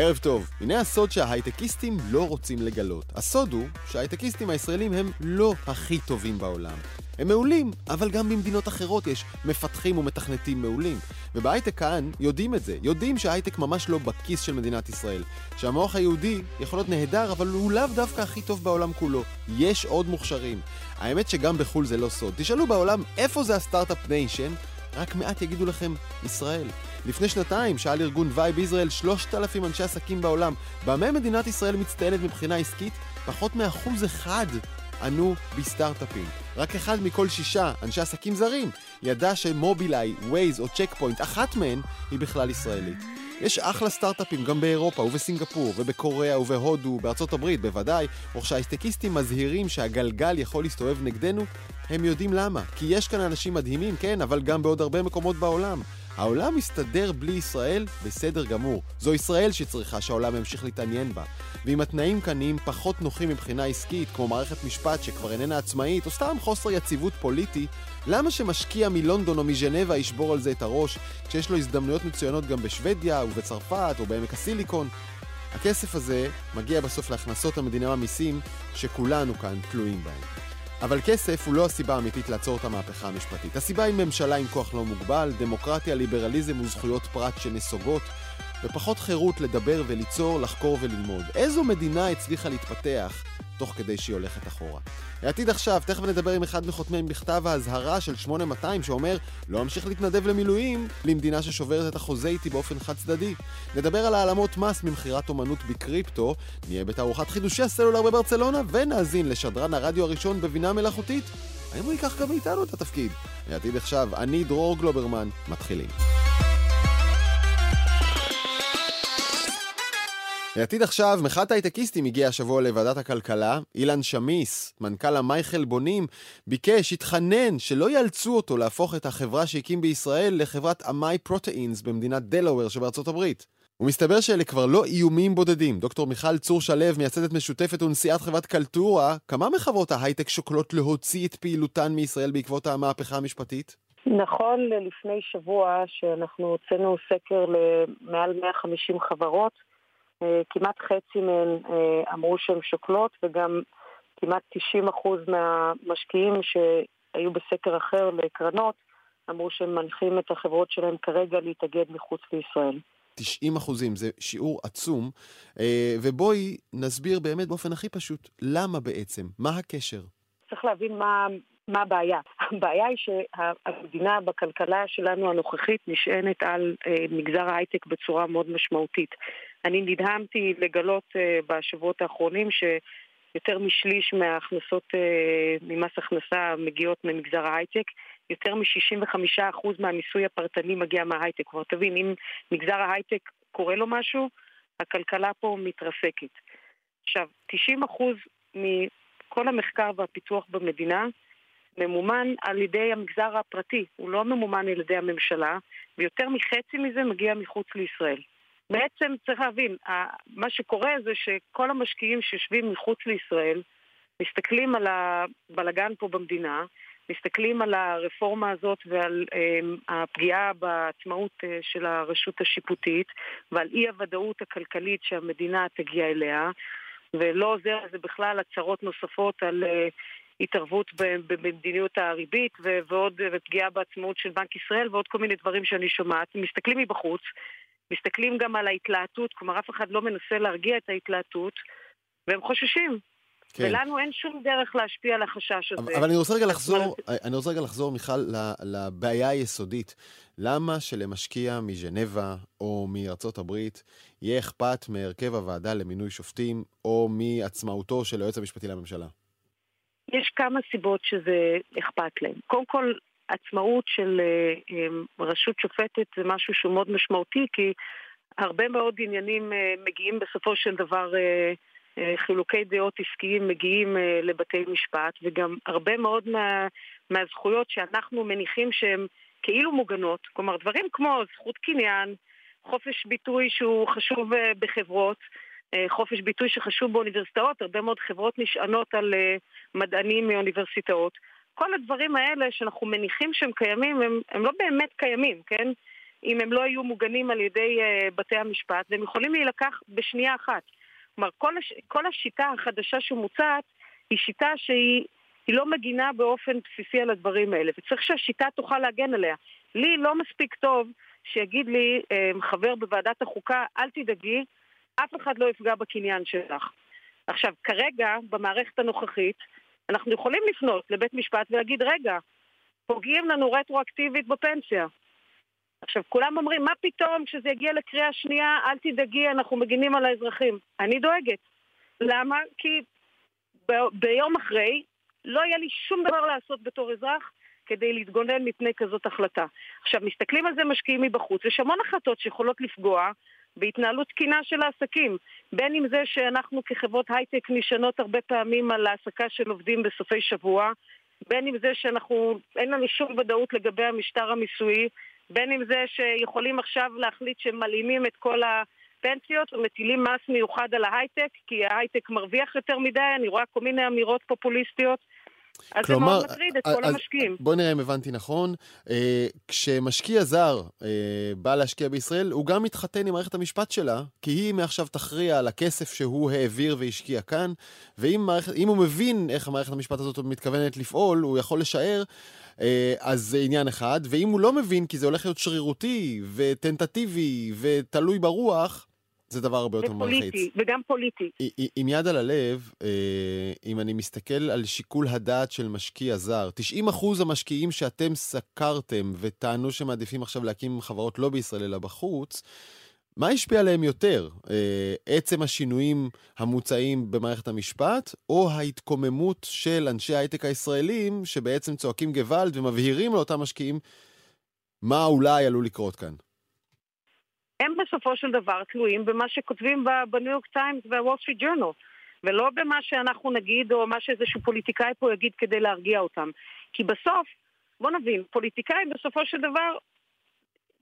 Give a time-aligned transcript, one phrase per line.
[0.00, 0.50] ערב טוב.
[0.60, 3.04] הנה הסוד שההייטקיסטים לא רוצים לגלות.
[3.14, 6.76] הסוד הוא שההייטקיסטים הישראלים הם לא הכי טובים בעולם.
[7.18, 10.98] הם מעולים, אבל גם במדינות אחרות יש מפתחים ומתכנתים מעולים.
[11.34, 15.22] ובהייטק כאן יודעים את זה, יודעים שההייטק ממש לא בכיס של מדינת ישראל.
[15.56, 19.22] שהמוח היהודי יכול להיות נהדר, אבל הוא לאו דווקא הכי טוב בעולם כולו.
[19.58, 20.60] יש עוד מוכשרים.
[20.98, 22.34] האמת שגם בחו"ל זה לא סוד.
[22.36, 24.52] תשאלו בעולם איפה זה ה start-up nation,
[24.96, 26.66] רק מעט יגידו לכם ישראל.
[27.06, 30.54] לפני שנתיים שאל ארגון וייב ישראל 3,000 אנשי עסקים בעולם,
[30.86, 32.92] במה מדינת ישראל מצטיינת מבחינה עסקית?
[33.26, 34.46] פחות מאחוז אחד
[35.02, 36.28] ענו בסטארט-אפים.
[36.56, 38.70] רק אחד מכל שישה אנשי עסקים זרים
[39.02, 41.80] ידע שמובילאיי, ווייז או צ'ק פוינט, אחת מהן
[42.10, 42.98] היא בכלל ישראלית.
[43.40, 48.06] יש אחלה סטארט-אפים גם באירופה ובסינגפור ובקוריאה ובהודו ובארצות הברית בוודאי,
[48.36, 51.44] וכשההייטקיסטים מזהירים שהגלגל יכול להסתובב נגדנו,
[51.90, 52.62] הם יודעים למה.
[52.76, 55.80] כי יש כאן אנשים מדהימים, כן, אבל גם בעוד הרבה מקומות בעולם.
[56.16, 58.82] העולם מסתדר בלי ישראל בסדר גמור.
[59.00, 61.24] זו ישראל שצריכה שהעולם ימשיך להתעניין בה.
[61.64, 66.10] ואם התנאים כאן נהיים פחות נוחים מבחינה עסקית, כמו מערכת משפט שכבר איננה עצמאית, או
[66.10, 67.66] סתם חוסר יציבות פוליטי,
[68.06, 72.62] למה שמשקיע מלונדון או מז'נבה ישבור על זה את הראש, כשיש לו הזדמנויות מצוינות גם
[72.62, 74.88] בשוודיה ובצרפת או בעמק הסיליקון?
[75.54, 78.40] הכסף הזה מגיע בסוף להכנסות המדינה מהמיסים
[78.74, 80.20] שכולנו כאן תלויים בהם.
[80.82, 83.56] אבל כסף הוא לא הסיבה האמיתית לעצור את המהפכה המשפטית.
[83.56, 88.02] הסיבה היא ממשלה עם כוח לא מוגבל, דמוקרטיה, ליברליזם וזכויות פרט שנסוגות,
[88.64, 91.24] ופחות חירות לדבר וליצור, לחקור וללמוד.
[91.34, 93.24] איזו מדינה הצליחה להתפתח
[93.58, 94.80] תוך כדי שהיא הולכת אחורה?
[95.22, 99.16] העתיד עכשיו, תכף נדבר עם אחד מחותמי מכתב האזהרה של 8200 שאומר
[99.48, 103.34] לא אמשיך להתנדב למילואים למדינה ששוברת את החוזה איתי באופן חד צדדי.
[103.76, 106.34] נדבר על העלמות מס ממכירת אומנות בקריפטו,
[106.68, 111.24] נהיה בתערוכת חידושי הסלולר בברצלונה ונאזין לשדרן הרדיו הראשון בבינה מלאכותית.
[111.74, 113.12] האם הוא ייקח גם מאיתנו את התפקיד?
[113.50, 115.88] העתיד עכשיו, אני דרור גלוברמן, מתחילים.
[120.58, 123.58] לעתיד עכשיו, מחאת הייטקיסטים הגיע השבוע לוועדת הכלכלה.
[123.74, 126.06] אילן סמיש, מנכ"ל אמאי חלבונים,
[126.46, 132.68] ביקש, התחנן, שלא יאלצו אותו להפוך את החברה שהקים בישראל לחברת Amai Proteins במדינת דלאוור
[132.68, 133.46] שבארצות הברית.
[133.80, 135.80] ומסתבר שאלה כבר לא איומים בודדים.
[135.80, 141.34] דוקטור מיכל צור שלו, מייסדת משותפת ונשיאת חברת קלטורה, כמה מחברות ההייטק שוקלות להוציא את
[141.34, 143.76] פעילותן מישראל בעקבות המהפכה המשפטית?
[144.06, 149.52] נכון לפני שבוע שאנחנו הוצאנו סקר למעל 150 חברות,
[150.50, 153.60] כמעט חצי מהן אה, אמרו שהן שוקלות, וגם
[154.16, 154.42] כמעט
[154.76, 158.74] 90% מהמשקיעים שהיו בסקר אחר לקרנות,
[159.30, 162.78] אמרו שהם מנחים את החברות שלהם כרגע להתאגד מחוץ לישראל.
[163.14, 165.10] 90 אחוזים, זה שיעור עצום.
[165.60, 169.26] אה, ובואי נסביר באמת באופן הכי פשוט, למה בעצם?
[169.38, 170.00] מה הקשר?
[170.50, 171.26] צריך להבין מה,
[171.68, 172.20] מה הבעיה.
[172.52, 176.76] הבעיה היא שהמדינה בכלכלה שלנו הנוכחית נשענת על
[177.10, 179.10] מגזר ההייטק בצורה מאוד משמעותית.
[179.64, 187.84] אני נדהמתי לגלות uh, בשבועות האחרונים שיותר משליש מההכנסות uh, ממס הכנסה מגיעות ממגזר ההייטק.
[188.30, 191.44] יותר מ-65% מהמיסוי הפרטני מגיע מההייטק.
[191.46, 192.14] כלומר, תבין, אם
[192.52, 194.28] מגזר ההייטק קורה לו משהו,
[194.80, 196.32] הכלכלה פה מתרסקת.
[197.02, 197.56] עכשיו, 90%
[198.54, 201.06] מכל המחקר והפיתוח במדינה
[201.78, 205.58] ממומן על ידי המגזר הפרטי, הוא לא ממומן על ידי הממשלה,
[205.98, 208.20] ויותר מחצי מזה מגיע מחוץ לישראל.
[208.70, 209.76] בעצם צריך להבין,
[210.26, 213.62] מה שקורה זה שכל המשקיעים שיושבים מחוץ לישראל
[214.22, 216.64] מסתכלים על הבלגן פה במדינה,
[217.10, 223.06] מסתכלים על הרפורמה הזאת ועל um, הפגיעה בעצמאות uh, של הרשות השיפוטית
[223.52, 226.50] ועל אי הוודאות הכלכלית שהמדינה תגיע אליה
[227.14, 229.68] ולא עוזר לזה בכלל הצהרות נוספות על uh,
[230.40, 230.86] התערבות
[231.26, 232.52] במדיניות הריבית
[232.88, 236.28] ועוד ופגיעה בעצמאות של בנק ישראל ועוד כל מיני דברים שאני שומעת.
[236.34, 237.20] מסתכלים מבחוץ
[237.92, 241.52] מסתכלים גם על ההתלהטות, כלומר אף אחד לא מנסה להרגיע את ההתלהטות,
[242.28, 242.98] והם חוששים.
[243.52, 243.64] כן.
[243.64, 245.96] ולנו אין שום דרך להשפיע על החשש הזה.
[245.96, 248.18] אבל, אני רוצה רגע לחזור, אני רוצה רגע לחזור, מיכל,
[248.62, 249.94] לבעיה היסודית.
[250.38, 253.82] למה שלמשקיע מז'נבה או מארצות הברית
[254.22, 259.06] יהיה אכפת מהרכב הוועדה למינוי שופטים או מעצמאותו של היועץ המשפטי לממשלה?
[260.12, 262.34] יש כמה סיבות שזה אכפת להם.
[262.46, 262.92] קודם כל,
[263.28, 264.86] עצמאות של אה, אה,
[265.20, 267.72] רשות שופטת זה משהו שהוא מאוד משמעותי, כי
[268.38, 271.12] הרבה מאוד עניינים אה, מגיעים בסופו של דבר,
[272.16, 276.66] חילוקי דעות עסקיים מגיעים לבתי משפט, וגם הרבה מאוד מה,
[277.10, 279.06] מהזכויות שאנחנו מניחים שהן
[279.42, 282.14] כאילו מוגנות, כלומר דברים כמו זכות קניין,
[282.64, 285.16] חופש ביטוי שהוא חשוב בחברות,
[285.88, 289.14] חופש ביטוי שחשוב באוניברסיטאות, הרבה מאוד חברות נשענות על
[289.74, 291.12] מדענים מאוניברסיטאות.
[291.58, 295.68] כל הדברים האלה שאנחנו מניחים שהם קיימים, הם, הם לא באמת קיימים, כן?
[296.24, 300.62] אם הם לא יהיו מוגנים על ידי uh, בתי המשפט, והם יכולים להילקח בשנייה אחת.
[301.14, 301.72] כלומר, כל, הש...
[301.88, 303.64] כל השיטה החדשה שמוצעת
[304.10, 305.04] היא שיטה שהיא
[305.48, 309.34] לא מגינה באופן בסיסי על הדברים האלה, וצריך שהשיטה תוכל להגן עליה.
[309.74, 310.88] לי לא מספיק טוב
[311.24, 314.44] שיגיד לי um, חבר בוועדת החוקה, אל תדאגי,
[314.96, 316.68] אף אחד לא יפגע בקניין שלך.
[317.26, 319.36] עכשיו, כרגע, במערכת הנוכחית,
[319.88, 322.18] אנחנו יכולים לפנות לבית משפט ולהגיד, רגע,
[322.86, 324.86] פוגעים לנו רטרואקטיבית בפנסיה.
[325.80, 330.58] עכשיו, כולם אומרים, מה פתאום, כשזה יגיע לקריאה שנייה, אל תדאגי, אנחנו מגינים על האזרחים.
[330.80, 331.38] אני דואגת.
[332.00, 332.38] למה?
[332.58, 332.80] כי
[333.68, 334.82] ב- ביום אחרי,
[335.24, 337.32] לא יהיה לי שום דבר לעשות בתור אזרח
[337.66, 339.46] כדי להתגונן מפני כזאת החלטה.
[339.82, 343.10] עכשיו, מסתכלים על זה משקיעים מבחוץ, יש המון החלטות שיכולות לפגוע
[343.58, 345.16] בהתנהלות תקינה של העסקים.
[345.52, 350.72] בין אם זה שאנחנו כחברות הייטק נשענות הרבה פעמים על העסקה של עובדים בסופי שבוע,
[351.28, 354.88] בין אם זה שאנחנו, אין לנו שום ודאות לגבי המשטר המיסויי,
[355.30, 361.28] בין אם זה שיכולים עכשיו להחליט שמלאימים את כל הפנסיות ומטילים מס מיוחד על ההייטק,
[361.46, 365.00] כי ההייטק מרוויח יותר מדי, אני רואה כל מיני אמירות פופוליסטיות.
[365.74, 367.36] אז כלומר, זה מאוד מטריד את כל המשקיעים.
[367.40, 368.54] בוא נראה אם הבנתי נכון.
[368.90, 370.88] אה, כשמשקיע זר אה,
[371.36, 375.48] בא להשקיע בישראל, הוא גם מתחתן עם מערכת המשפט שלה, כי היא מעכשיו תכריע על
[375.48, 377.52] הכסף שהוא העביר והשקיע כאן,
[377.98, 382.02] ואם מערכת, הוא מבין איך המערכת המשפט הזאת מתכוונת לפעול, הוא יכול לשער.
[382.60, 387.52] אה, אז זה עניין אחד, ואם הוא לא מבין, כי זה הולך להיות שרירותי וטנטטיבי
[387.60, 388.86] ותלוי ברוח,
[389.28, 390.24] זה דבר הרבה יותר מלחיץ.
[390.28, 391.30] ופוליטי, וגם פוליטי.
[391.76, 397.20] עם יד על הלב, אה, אם אני מסתכל על שיקול הדעת של משקיע זר, 90%
[397.20, 402.42] המשקיעים שאתם סקרתם וטענו שמעדיפים עכשיו להקים חברות לא בישראל אלא בחוץ,
[403.16, 404.28] מה השפיע עליהם יותר?
[404.50, 412.56] אה, עצם השינויים המוצעים במערכת המשפט, או ההתקוממות של אנשי ההייטק הישראלים, שבעצם צועקים גוואלד
[412.56, 413.78] ומבהירים לאותם משקיעים
[414.82, 416.14] מה אולי עלול לקרות כאן?
[417.60, 421.70] הם בסופו של דבר תלויים במה שכותבים בניו יורק טיימס והוול סטריט ג'ורנל,
[422.24, 426.30] ולא במה שאנחנו נגיד או מה שאיזשהו פוליטיקאי פה יגיד כדי להרגיע אותם.
[426.72, 427.26] כי בסוף,
[427.80, 429.76] בוא נבין, פוליטיקאי בסופו של דבר,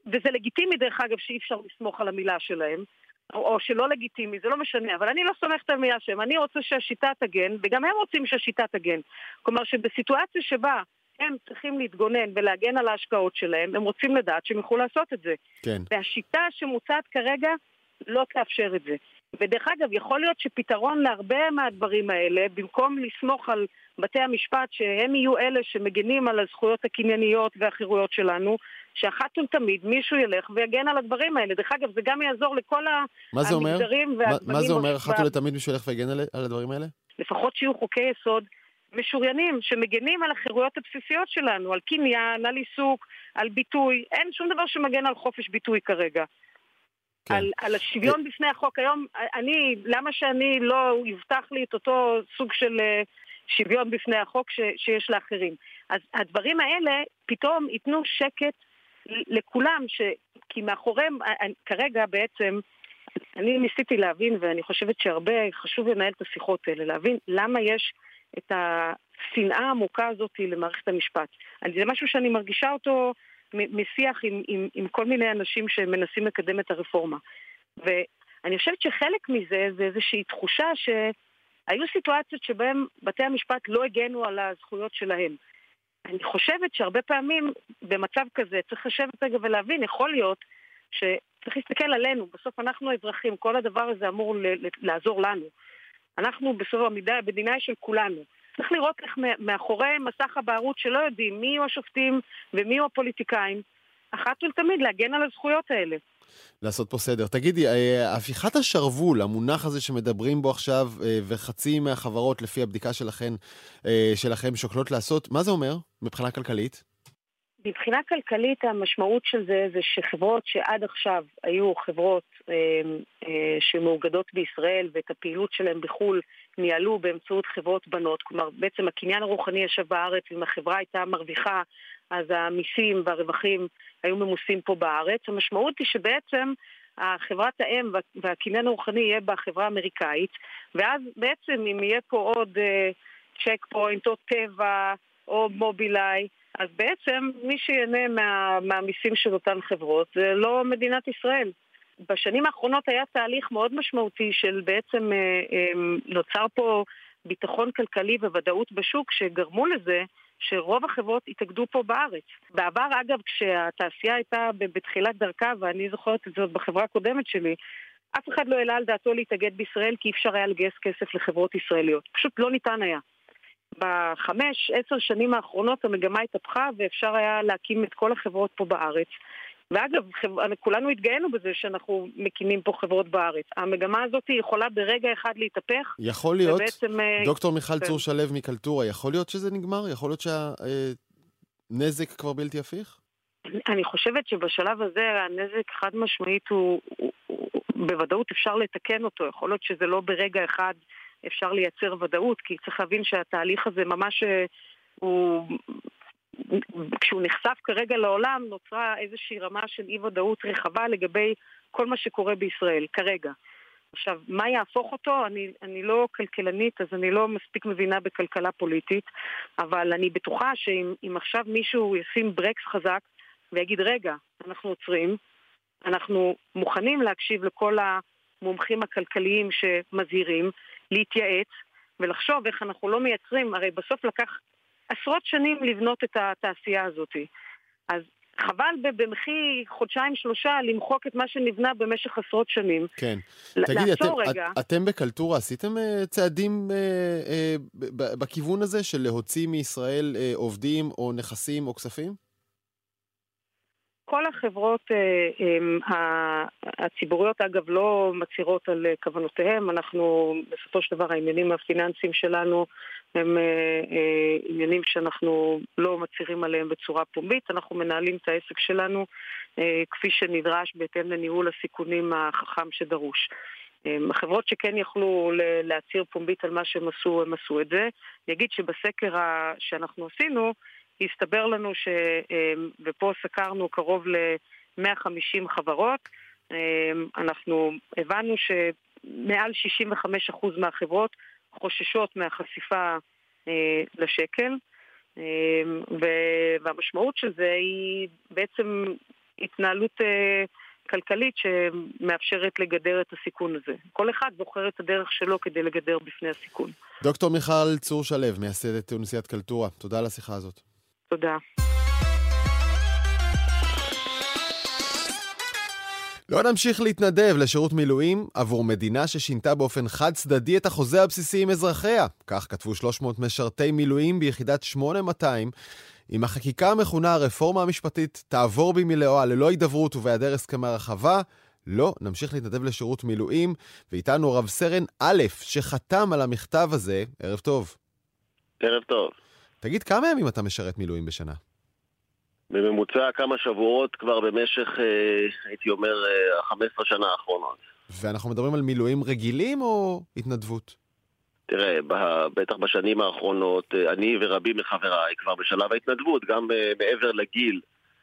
[0.07, 2.85] וזה לגיטימי דרך אגב שאי אפשר לסמוך על המילה שלהם,
[3.35, 6.63] או שלא לגיטימי, זה לא משנה, אבל אני לא סומכת על מילה שלהם, אני רוצה
[6.63, 9.01] שהשיטה תגן, וגם הם רוצים שהשיטה תגן.
[9.43, 10.83] כלומר שבסיטואציה שבה
[11.21, 15.35] הם צריכים להתגונן ולהגן על ההשקעות שלהם, הם רוצים לדעת שהם יוכלו לעשות את זה.
[15.63, 15.83] כן.
[15.91, 17.51] והשיטה שמוצעת כרגע
[18.07, 18.97] לא תאפשר את זה.
[19.41, 23.67] ודרך אגב, יכול להיות שפתרון להרבה מהדברים האלה, במקום לסמוך על
[23.99, 28.57] בתי המשפט שהם יהיו אלה שמגנים על הזכויות הקנייניות והחירויות שלנו,
[28.95, 31.55] שאחת ולתמיד מישהו ילך ויגן על הדברים האלה.
[31.55, 34.55] דרך אגב, זה גם יעזור לכל המגזרים והגוונים.
[34.55, 36.87] מה זה אומר אחת ולתמיד מישהו ילך ויגן על, על הדברים האלה?
[37.19, 38.45] לפחות שיהיו חוקי יסוד
[38.93, 44.05] משוריינים שמגנים על החירויות הבסיסיות שלנו, על קניין, על עיסוק, על ביטוי.
[44.13, 46.25] אין שום דבר שמגן על חופש ביטוי כרגע.
[47.25, 47.35] כן.
[47.35, 48.79] על, על השוויון בפני החוק.
[48.79, 53.03] היום, אני, למה שאני לא יובטח לי את אותו סוג של אה,
[53.47, 55.55] שוויון בפני החוק ש, שיש לאחרים?
[55.89, 58.55] אז הדברים האלה פתאום ייתנו שקט
[59.07, 60.01] לכולם, ש,
[60.49, 61.19] כי מאחוריהם,
[61.67, 62.59] כרגע בעצם,
[63.37, 67.93] אני ניסיתי להבין, ואני חושבת שהרבה חשוב לנהל את השיחות האלה, להבין למה יש
[68.39, 71.29] את השנאה העמוקה הזאת למערכת המשפט.
[71.75, 73.13] זה משהו שאני מרגישה אותו
[73.55, 77.17] משיח עם, עם, עם כל מיני אנשים שמנסים לקדם את הרפורמה.
[77.77, 84.39] ואני חושבת שחלק מזה זה איזושהי תחושה שהיו סיטואציות שבהן בתי המשפט לא הגנו על
[84.39, 85.37] הזכויות שלהם.
[86.07, 87.53] אני חושבת שהרבה פעמים
[87.83, 90.45] במצב כזה צריך לשבת רגע ולהבין, יכול להיות
[90.91, 94.37] שצריך להסתכל עלינו, בסוף אנחנו האזרחים, כל הדבר הזה אמור
[94.83, 95.47] לעזור לנו.
[96.19, 98.23] אנחנו בסוף המידה, המדינה היא של כולנו.
[98.57, 102.21] צריך לראות איך מאחורי מסך הבערות שלא יודעים מי יהיו השופטים
[102.55, 103.63] ומי יהיו הפוליטיקאים,
[104.11, 105.97] אחת ולתמיד להגן על הזכויות האלה.
[106.63, 107.27] לעשות פה סדר.
[107.27, 113.35] תגידי, אה, הפיכת השרוול, המונח הזה שמדברים בו עכשיו, אה, וחצי מהחברות, לפי הבדיקה שלכם,
[113.87, 116.85] אה, שלכם שוקלות לעשות, מה זה אומר מבחינה כלכלית?
[117.67, 122.25] מבחינה כלכלית המשמעות של זה זה שחברות שעד עכשיו היו חברות
[123.61, 126.21] שמאוגדות בישראל ואת הפעילות שלהן בחו"ל
[126.59, 131.63] ניהלו באמצעות חברות בנות, כלומר בעצם הקניין הרוחני ישב בארץ ואם החברה הייתה מרוויחה
[132.11, 133.69] אז המיסים והרווחים
[134.03, 135.21] היו ממוסים פה בארץ.
[135.29, 136.53] המשמעות היא שבעצם
[136.99, 140.31] החברת האם והקניין הרוחני יהיה בחברה האמריקאית
[140.75, 142.59] ואז בעצם אם יהיה פה עוד
[143.45, 144.95] צ'ק אה, פוינט או טבע
[145.29, 151.51] או מובילאיי אז בעצם מי שיהנה מה, מהמיסים של אותן חברות זה לא מדינת ישראל.
[152.09, 155.73] בשנים האחרונות היה תהליך מאוד משמעותי של בעצם אה, אה,
[156.07, 156.85] נוצר פה
[157.25, 160.03] ביטחון כלכלי וודאות בשוק שגרמו לזה
[160.39, 162.25] שרוב החברות התאגדו פה בארץ.
[162.55, 167.55] בעבר, אגב, כשהתעשייה הייתה בתחילת דרכה, ואני זוכרת את זאת בחברה הקודמת שלי,
[168.19, 171.55] אף אחד לא העלה על דעתו להתאגד בישראל כי אי אפשר היה לגייס כסף לחברות
[171.55, 172.09] ישראליות.
[172.13, 172.99] פשוט לא ניתן היה.
[173.79, 179.09] בחמש, עשר שנים האחרונות המגמה התהפכה ואפשר היה להקים את כל החברות פה בארץ.
[179.71, 180.03] ואגב,
[180.61, 183.45] כולנו התגאינו בזה שאנחנו מקימים פה חברות בארץ.
[183.57, 185.95] המגמה הזאת יכולה ברגע אחד להתהפך.
[185.99, 187.87] יכול להיות, ובעצם, אה, דוקטור מיכל כן.
[187.87, 189.89] צור שלו מקלטורה, יכול להיות שזה נגמר?
[189.93, 192.99] יכול להיות שהנזק כבר בלתי הפיך?
[193.69, 199.27] אני חושבת שבשלב הזה הנזק חד משמעית הוא, הוא, הוא, בוודאות אפשר לתקן אותו.
[199.27, 200.75] יכול להיות שזה לא ברגע אחד
[201.27, 204.45] אפשר לייצר ודאות, כי צריך להבין שהתהליך הזה ממש אה,
[204.95, 205.49] הוא...
[207.01, 211.35] כשהוא נחשף כרגע לעולם, נוצרה איזושהי רמה של אי-ודאות רחבה לגבי
[211.71, 213.33] כל מה שקורה בישראל, כרגע.
[213.93, 215.27] עכשיו, מה יהפוך אותו?
[215.27, 219.05] אני, אני לא כלכלנית, אז אני לא מספיק מבינה בכלכלה פוליטית,
[219.59, 223.01] אבל אני בטוחה שאם עכשיו מישהו ישים ברקס חזק
[223.53, 224.15] ויגיד, רגע,
[224.47, 225.17] אנחנו עוצרים,
[225.85, 227.79] אנחנו מוכנים להקשיב לכל
[228.43, 230.51] המומחים הכלכליים שמזהירים,
[230.91, 231.49] להתייעץ
[232.01, 234.39] ולחשוב איך אנחנו לא מייצרים, הרי בסוף לקח
[234.89, 237.17] עשרות שנים לבנות את התעשייה הזאת.
[237.89, 238.03] אז
[238.41, 242.87] חבל במחי חודשיים-שלושה למחוק את מה שנבנה במשך עשרות שנים.
[242.97, 243.19] כן.
[243.67, 244.49] תגידי, אתם, רגע.
[244.53, 247.27] את, אתם בקלטורה עשיתם uh, צעדים uh,
[247.75, 252.26] uh, בכיוון הזה של להוציא מישראל uh, עובדים או נכסים או כספים?
[254.09, 256.45] כל החברות אה,
[256.79, 259.71] הציבוריות, אגב, לא מצהירות על אה, כוונותיהן.
[259.71, 262.67] אנחנו, בסופו של דבר, העניינים הפיננסיים שלנו
[263.15, 267.51] הם אה, עניינים שאנחנו לא מצהירים עליהם בצורה פומבית.
[267.51, 269.07] אנחנו מנהלים את העסק שלנו
[269.91, 273.29] כפי שנדרש בהתאם לניהול הסיכונים החכם שדרוש.
[274.11, 275.31] החברות שכן יכלו
[275.65, 277.89] להצהיר פומבית על מה שהם עשו, הם עשו את זה.
[278.29, 279.15] אני אגיד שבסקר
[279.59, 280.53] שאנחנו עשינו,
[281.01, 281.89] הסתבר לנו ש...
[282.31, 286.01] אמ, ופה סקרנו קרוב ל-150 חברות,
[286.51, 286.57] אמ,
[287.17, 291.17] אנחנו הבנו שמעל 65% מהחברות
[291.53, 292.97] חוששות מהחשיפה
[293.49, 294.53] אה, לשקל,
[295.17, 295.23] אמ,
[296.01, 298.85] והמשמעות של זה היא בעצם
[299.39, 300.45] התנהלות אה,
[300.91, 303.75] כלכלית שמאפשרת לגדר את הסיכון הזה.
[303.93, 306.71] כל אחד בוחר את הדרך שלו כדי לגדר בפני הסיכון.
[307.03, 310.76] דוקטור מיכל צור שלו, מייסדת אוניברסיטת קלטורה, תודה על השיחה הזאת.
[311.09, 311.37] תודה.
[316.29, 321.51] לא נמשיך להתנדב לשירות מילואים עבור מדינה ששינתה באופן חד צדדי את החוזה הבסיסי עם
[321.51, 322.07] אזרחיה.
[322.27, 325.51] כך כתבו 300 משרתי מילואים ביחידת 8200.
[326.13, 331.21] אם החקיקה המכונה הרפורמה המשפטית תעבור במילואה ללא הידברות ובהיעדר הסכמי רחבה,
[331.67, 333.55] לא נמשיך להתנדב לשירות מילואים.
[333.93, 337.05] ואיתנו רב סרן א', שחתם על המכתב הזה.
[337.23, 337.77] ערב טוב.
[338.61, 339.26] ערב טוב.
[339.61, 341.33] תגיד, כמה ימים אתה משרת מילואים בשנה?
[342.51, 345.95] בממוצע כמה שבועות כבר במשך, אה, הייתי אומר,
[346.39, 347.59] ה-15 אה, שנה האחרונות.
[348.01, 350.75] ואנחנו מדברים על מילואים רגילים או התנדבות?
[351.47, 351.79] תראה,
[352.35, 356.49] בטח בשנים האחרונות, אה, אני ורבים מחבריי כבר בשלב ההתנדבות, גם
[356.79, 357.61] מעבר לגיל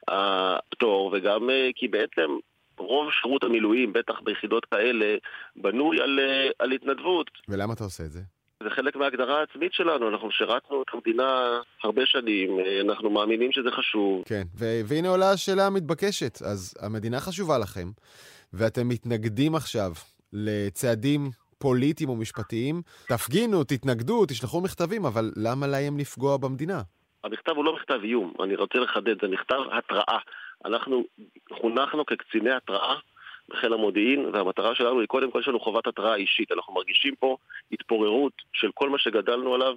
[0.08, 2.38] הפטור, וגם כי בעצם
[2.78, 5.16] רוב שירות המילואים, בטח ביחידות כאלה,
[5.56, 6.20] בנוי על,
[6.60, 7.32] על התנדבות.
[7.50, 8.20] ולמה אתה עושה את זה?
[8.64, 14.24] זה חלק מההגדרה העצמית שלנו, אנחנו שירתנו את המדינה הרבה שנים, אנחנו מאמינים שזה חשוב.
[14.26, 16.42] כן, ו- והנה עולה השאלה המתבקשת.
[16.42, 17.88] אז המדינה חשובה לכם,
[18.54, 19.92] ואתם מתנגדים עכשיו
[20.34, 26.82] לצעדים פוליטיים או משפטיים, תפגינו, תתנגדו, תשלחו מכתבים, אבל למה להם לפגוע במדינה?
[27.24, 30.20] המכתב הוא לא מכתב איום, אני רוצה לחדד, זה מכתב התראה.
[30.66, 31.04] אנחנו
[31.54, 32.96] חונכנו כקציני התראה
[33.50, 36.52] בחיל המודיעין, והמטרה שלנו היא קודם כל, יש לנו חובת התראה אישית.
[36.52, 37.38] אנחנו מרגישים פה
[37.72, 39.76] התפוררות של כל מה שגדלנו עליו,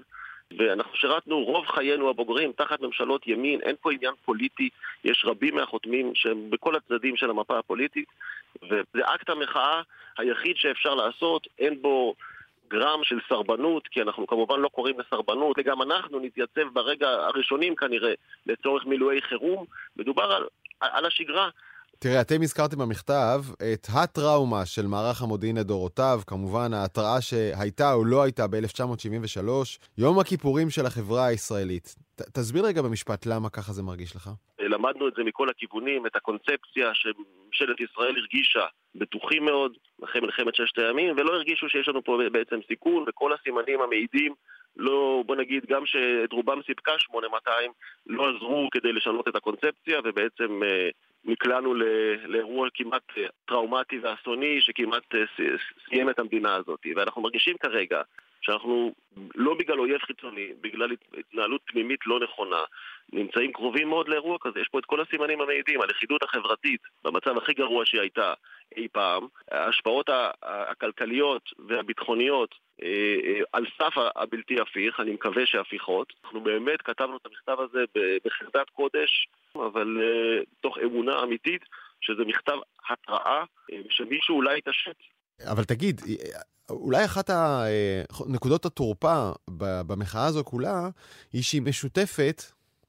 [0.59, 4.69] ואנחנו שירתנו רוב חיינו הבוגרים תחת ממשלות ימין, אין פה עניין פוליטי,
[5.05, 8.09] יש רבים מהחותמים שהם בכל הצדדים של המפה הפוליטית,
[8.63, 9.83] וזה אקט המחאה
[10.19, 12.15] היחיד שאפשר לעשות, אין בו
[12.69, 18.13] גרם של סרבנות, כי אנחנו כמובן לא קוראים לסרבנות, וגם אנחנו נתייצב ברגע הראשונים כנראה
[18.47, 19.65] לצורך מילואי חירום.
[19.97, 20.45] מדובר על,
[20.81, 21.49] על השגרה.
[21.99, 23.41] תראה, אתם הזכרתם במכתב
[23.73, 29.49] את הטראומה של מערך המודיעין לדורותיו, כמובן ההתראה שהייתה או לא הייתה ב-1973,
[29.99, 31.95] יום הכיפורים של החברה הישראלית.
[32.15, 34.31] ת, תסביר רגע במשפט למה ככה זה מרגיש לך.
[34.59, 39.73] למדנו את זה מכל הכיוונים, את הקונספציה שממשלת ישראל הרגישה בטוחים מאוד
[40.05, 44.35] אחרי מלחמת ששת הימים, ולא הרגישו שיש לנו פה בעצם סיכון, וכל הסימנים המעידים
[44.76, 47.71] לא, בוא נגיד, גם שאת רובם סיפקה 8200,
[48.07, 50.88] לא עזרו כדי לשנות את הקונספציה, ובעצם אה,
[51.26, 51.75] נקלענו
[52.25, 53.02] לאירוע כמעט
[53.45, 55.21] טראומטי ואסוני, שכמעט אה,
[55.88, 56.87] סיים את המדינה הזאת.
[56.97, 58.02] ואנחנו מרגישים כרגע
[58.47, 58.93] שאנחנו,
[59.35, 62.65] לא בגלל אויב חיצוני, בגלל התנהלות פנימית לא נכונה,
[63.12, 64.61] נמצאים קרובים מאוד לאירוע כזה.
[64.61, 68.35] יש פה את כל הסימנים המעידים, הלכידות החברתית, במצב הכי גרוע שהיא הייתה
[68.76, 70.11] אי פעם, ההשפעות
[70.43, 72.88] הכלכליות והביטחוניות אה,
[73.25, 76.12] אה, על סף הבלתי הפיך, אני מקווה שהפיכות.
[76.25, 77.85] אנחנו באמת כתבנו את המכתב הזה
[78.25, 81.62] בחרדת קודש, אבל אה, תוך אמונה אמיתית
[82.00, 82.57] שזה מכתב
[82.91, 83.45] התראה
[83.88, 84.97] שמישהו אולי יתעשת.
[85.53, 86.00] אבל תגיד,
[86.71, 87.31] אולי אחת
[88.27, 90.89] נקודות התורפה במחאה הזו כולה,
[91.33, 92.43] היא שהיא משותפת,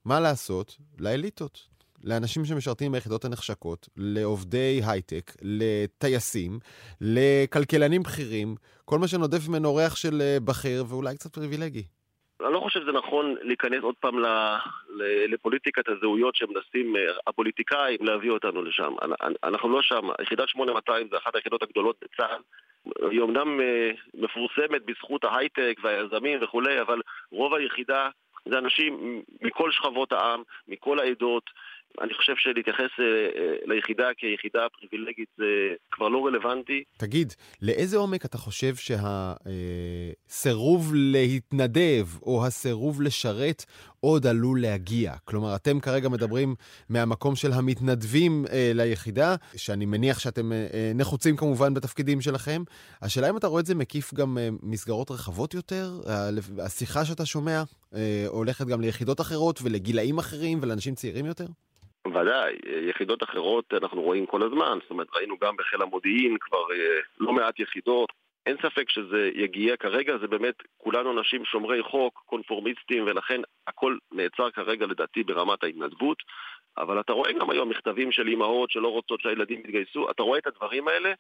[0.06, 1.78] מה לעשות, לאליטות.
[2.04, 6.60] לאנשים שמשרתים ביחידות הנחשקות, לעובדי הייטק, לטייסים,
[7.02, 8.56] לכלכלנים בכירים,
[8.86, 11.84] כל מה שנודף ממנו ריח של אה, בכיר ואולי קצת פריבילגי.
[12.46, 14.16] אני לא חושב שזה נכון להיכנס עוד פעם
[15.28, 18.94] לפוליטיקת הזהויות שמנסים אה, הפוליטיקאים להביא אותנו לשם.
[19.44, 20.10] אנחנו לא שם.
[20.22, 22.42] יחידת 8200 זה אחת היחידות הגדולות בצה"ל.
[23.12, 27.02] היא אומנם אה, מפורסמת בזכות ההייטק והיזמים וכולי, אבל
[27.32, 28.10] רוב היחידה
[28.46, 31.44] זה אנשים מכל שכבות העם, מכל העדות.
[32.02, 35.46] אני חושב שלהתייחס אה, אה, ליחידה כיחידה פריבילגית זה
[35.92, 36.84] כבר לא רלוונטי.
[36.98, 38.74] תגיד, לאיזה עומק אתה חושב
[40.26, 43.66] שהסירוב להתנדב או הסירוב לשרת
[44.00, 45.14] עוד עלול להגיע?
[45.26, 46.56] כלומר, אתם כרגע מדברים
[46.90, 52.64] מהמקום של המתנדבים אה, ליחידה, שאני מניח שאתם אה, אה נחוצים כמובן בתפקידים שלכם.
[53.02, 55.92] השאלה אם אתה רואה את זה מקיף גם אה, מסגרות רחבות יותר?
[56.66, 57.64] השיחה שאתה שומע
[57.96, 61.46] אה, הולכת גם ליחידות אחרות ולגילאים אחרים ולאנשים צעירים יותר?
[62.16, 62.56] ודאי,
[62.90, 67.34] יחידות אחרות אנחנו רואים כל הזמן, זאת אומרת ראינו גם בחיל המודיעין כבר אה, לא
[67.34, 68.10] מעט יחידות.
[68.46, 74.52] אין ספק שזה יגיע כרגע, זה באמת כולנו אנשים שומרי חוק, קונפורמיסטים, ולכן הכל נעצר
[74.52, 76.18] כרגע לדעתי ברמת ההתנדבות.
[76.78, 80.48] אבל אתה רואה גם היום מכתבים של אימהות שלא רוצות שהילדים יתגייסו, אתה רואה את
[80.48, 81.14] הדברים האלה,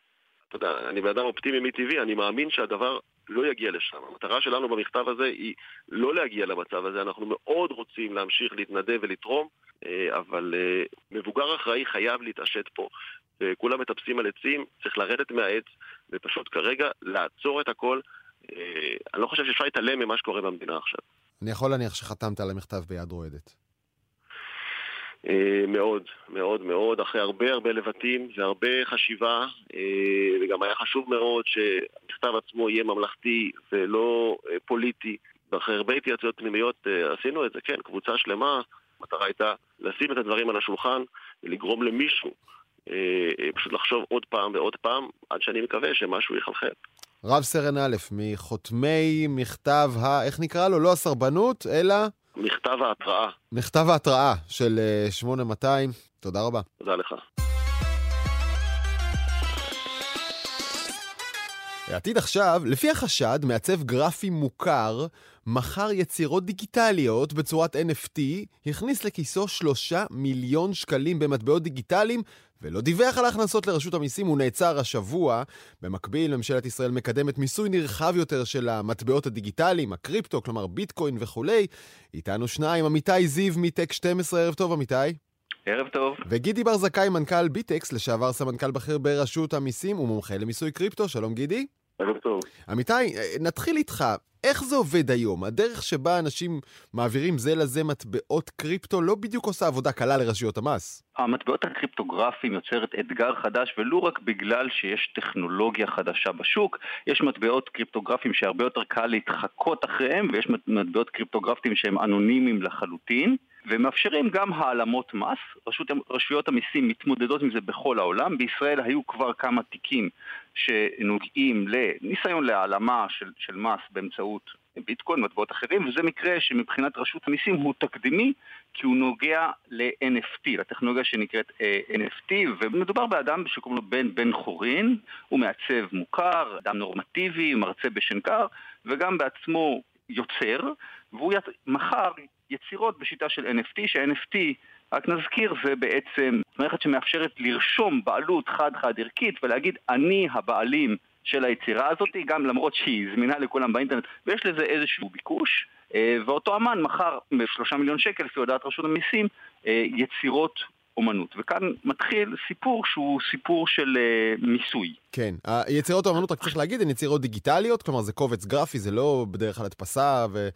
[0.47, 3.97] אתה יודע, אני בן אדם אופטימי מטבעי, אני מאמין שהדבר לא יגיע לשם.
[4.09, 5.53] המטרה שלנו במכתב הזה היא
[5.89, 9.47] לא להגיע למצב הזה, אנחנו מאוד רוצים להמשיך להתנדב ולתרום,
[10.17, 12.87] אבל אה, מבוגר אחראי חייב להתעשת פה.
[13.41, 15.63] וכולם מטפסים על עצים, צריך לרדת מהעץ,
[16.09, 17.99] ופשוט כרגע לעצור את הכל.
[18.51, 20.99] אה, אני לא חושב שאפשר להתעלם ממה שקורה במדינה עכשיו.
[21.41, 23.53] אני יכול להניח שחתמת על המכתב ביד רועדת.
[25.67, 29.45] מאוד, מאוד מאוד, אחרי הרבה הרבה לבטים והרבה חשיבה,
[30.41, 35.17] וגם היה חשוב מאוד שהמכתב עצמו יהיה ממלכתי ולא פוליטי.
[35.51, 36.87] ואחרי הרבה התייעצויות פנימיות
[37.19, 38.61] עשינו את זה, כן, קבוצה שלמה,
[39.01, 41.01] המטרה הייתה לשים את הדברים על השולחן
[41.43, 42.31] ולגרום למישהו
[42.89, 42.95] אה,
[43.39, 46.69] אה, פשוט לחשוב עוד פעם ועוד פעם, עד שאני מקווה שמשהו יחלחל.
[47.23, 50.25] רב סרן א', מחותמי מכתב ה...
[50.25, 50.79] איך נקרא לו?
[50.79, 51.95] לא הסרבנות, אלא...
[52.35, 53.29] מכתב ההתראה.
[53.51, 54.79] מכתב ההתראה של
[55.09, 55.89] 8200.
[55.89, 56.61] אה, תודה רבה.
[56.77, 57.15] תודה לך.
[61.87, 65.07] העתיד עכשיו, לפי החשד, מעצב גרפי מוכר,
[65.47, 68.19] מכר יצירות דיגיטליות בצורת NFT,
[68.65, 72.21] הכניס לכיסו שלושה מיליון שקלים במטבעות דיגיטליים,
[72.61, 75.43] ולא דיווח על ההכנסות לרשות המיסים, הוא נעצר השבוע.
[75.81, 81.67] במקביל, ממשלת ישראל מקדמת מיסוי נרחב יותר של המטבעות הדיגיטליים, הקריפטו, כלומר ביטקוין וכולי.
[82.13, 84.95] איתנו שניים, עמיתי זיו מטק 12, ערב טוב עמיתי.
[85.65, 86.15] ערב טוב.
[86.29, 91.09] וגידי בר זכאי, מנכ"ל ביטקס, לשעבר סמנכ"ל בכיר ברשות המיסים ומומחה למיסוי קריפטו.
[91.09, 91.65] שלום גידי.
[91.99, 92.41] ערב טוב.
[92.69, 92.93] עמיתי,
[93.41, 94.03] נתחיל איתך.
[94.43, 95.43] איך זה עובד היום?
[95.43, 96.59] הדרך שבה אנשים
[96.93, 101.03] מעבירים זה לזה מטבעות קריפטו לא בדיוק עושה עבודה קלה לרשויות המס.
[101.17, 106.77] המטבעות הקריפטוגרפיים יוצרת אתגר חדש ולו רק בגלל שיש טכנולוגיה חדשה בשוק.
[107.07, 113.35] יש מטבעות קריפטוגרפיים שהרבה יותר קל להתחקות אחריהם ויש מטבעות קריפטוגרפיים שהם אנונימיים לחלוטין.
[113.67, 115.37] ומאפשרים גם העלמות מס.
[115.67, 118.37] רשות, רשויות המיסים מתמודדות עם זה בכל העולם.
[118.37, 120.09] בישראל היו כבר כמה תיקים
[120.55, 124.51] שנוגעים לניסיון להעלמה של, של מס באמצעות
[124.85, 128.33] ביטקוין, מטבעות אחרים, וזה מקרה שמבחינת רשות המיסים הוא תקדימי,
[128.73, 134.33] כי הוא נוגע ל-NFT, לטכנולוגיה שנקראת uh, אה, NFT, ומדובר באדם שקוראים לו בן בן
[134.33, 134.97] חורין,
[135.29, 138.45] הוא מעצב מוכר, אדם נורמטיבי, מרצה בשנקר,
[138.85, 140.59] וגם בעצמו יוצר,
[141.13, 141.33] והוא
[141.67, 142.11] מכר
[142.49, 144.37] יצירות בשיטה של NFT, ש-NFT,
[144.93, 151.89] רק נזכיר, זה בעצם מערכת שמאפשרת לרשום בעלות חד-חד ערכית ולהגיד אני הבעלים של היצירה
[151.89, 157.17] הזאת, גם למרות שהיא זמינה לכולם באינטרנט ויש לזה איזשהו ביקוש אה, ואותו אמן מכר
[157.31, 159.27] בשלושה מיליון שקל, לפי הודעת רשות המיסים,
[159.67, 160.59] אה, יצירות
[160.97, 161.35] אומנות.
[161.37, 164.93] וכאן מתחיל סיפור שהוא סיפור של uh, מיסוי.
[165.17, 165.35] כן.
[165.67, 169.55] יצירות האומנות, רק צריך להגיד, הן יצירות דיגיטליות, כלומר זה קובץ גרפי, זה לא בדרך
[169.55, 170.49] כלל הדפסה ו...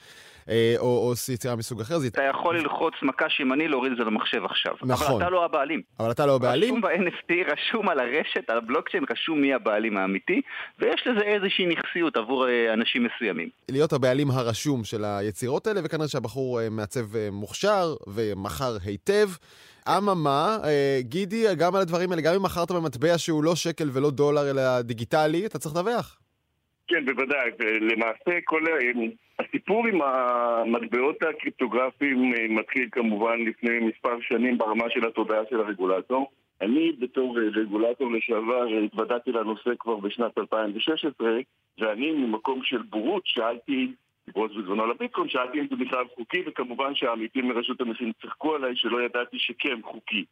[0.49, 1.95] אה, או, או יצירה מסוג אחר.
[2.07, 4.73] אתה יכול ללחוץ מקש ימני, להוריד את זה למחשב עכשיו.
[4.83, 5.07] נכון.
[5.07, 5.81] אבל אתה לא הבעלים.
[5.99, 6.75] אבל אתה לא הבעלים?
[6.75, 10.41] רשום ב-NFT, רשום על הרשת, על הבלוקצ'יין, רשום מי הבעלים האמיתי,
[10.79, 13.49] ויש לזה איזושהי נכסיות עבור אה, אנשים מסוימים.
[13.69, 19.29] להיות הבעלים הרשום של היצירות האלה, וכנראה שהבחור אה, מעצב מוכשר ומכר היטב.
[19.87, 20.57] אממה,
[20.99, 24.81] גידי, גם על הדברים האלה, גם אם מכרת במטבע שהוא לא שקל ולא דולר אלא
[24.81, 26.21] דיגיטלי, אתה צריך לדווח.
[26.87, 28.63] כן, בוודאי, ולמעשה כל
[29.39, 36.31] הסיפור עם המטבעות הקריפטוגרפיים אה, מתחיל כמובן לפני מספר שנים ברמה של התודעה של הרגולטור.
[36.61, 41.29] אני בתור אה, רגולטור לשעבר התוודעתי לנושא כבר בשנת 2016
[41.79, 43.91] ואני ממקום של בורות שאלתי,
[44.25, 48.75] דיברות בזמנו על הביטקוין, שאלתי אם זה בכלל חוקי וכמובן שהעמיתים מרשות המסים צחקו עליי
[48.75, 50.25] שלא ידעתי שכן חוקי.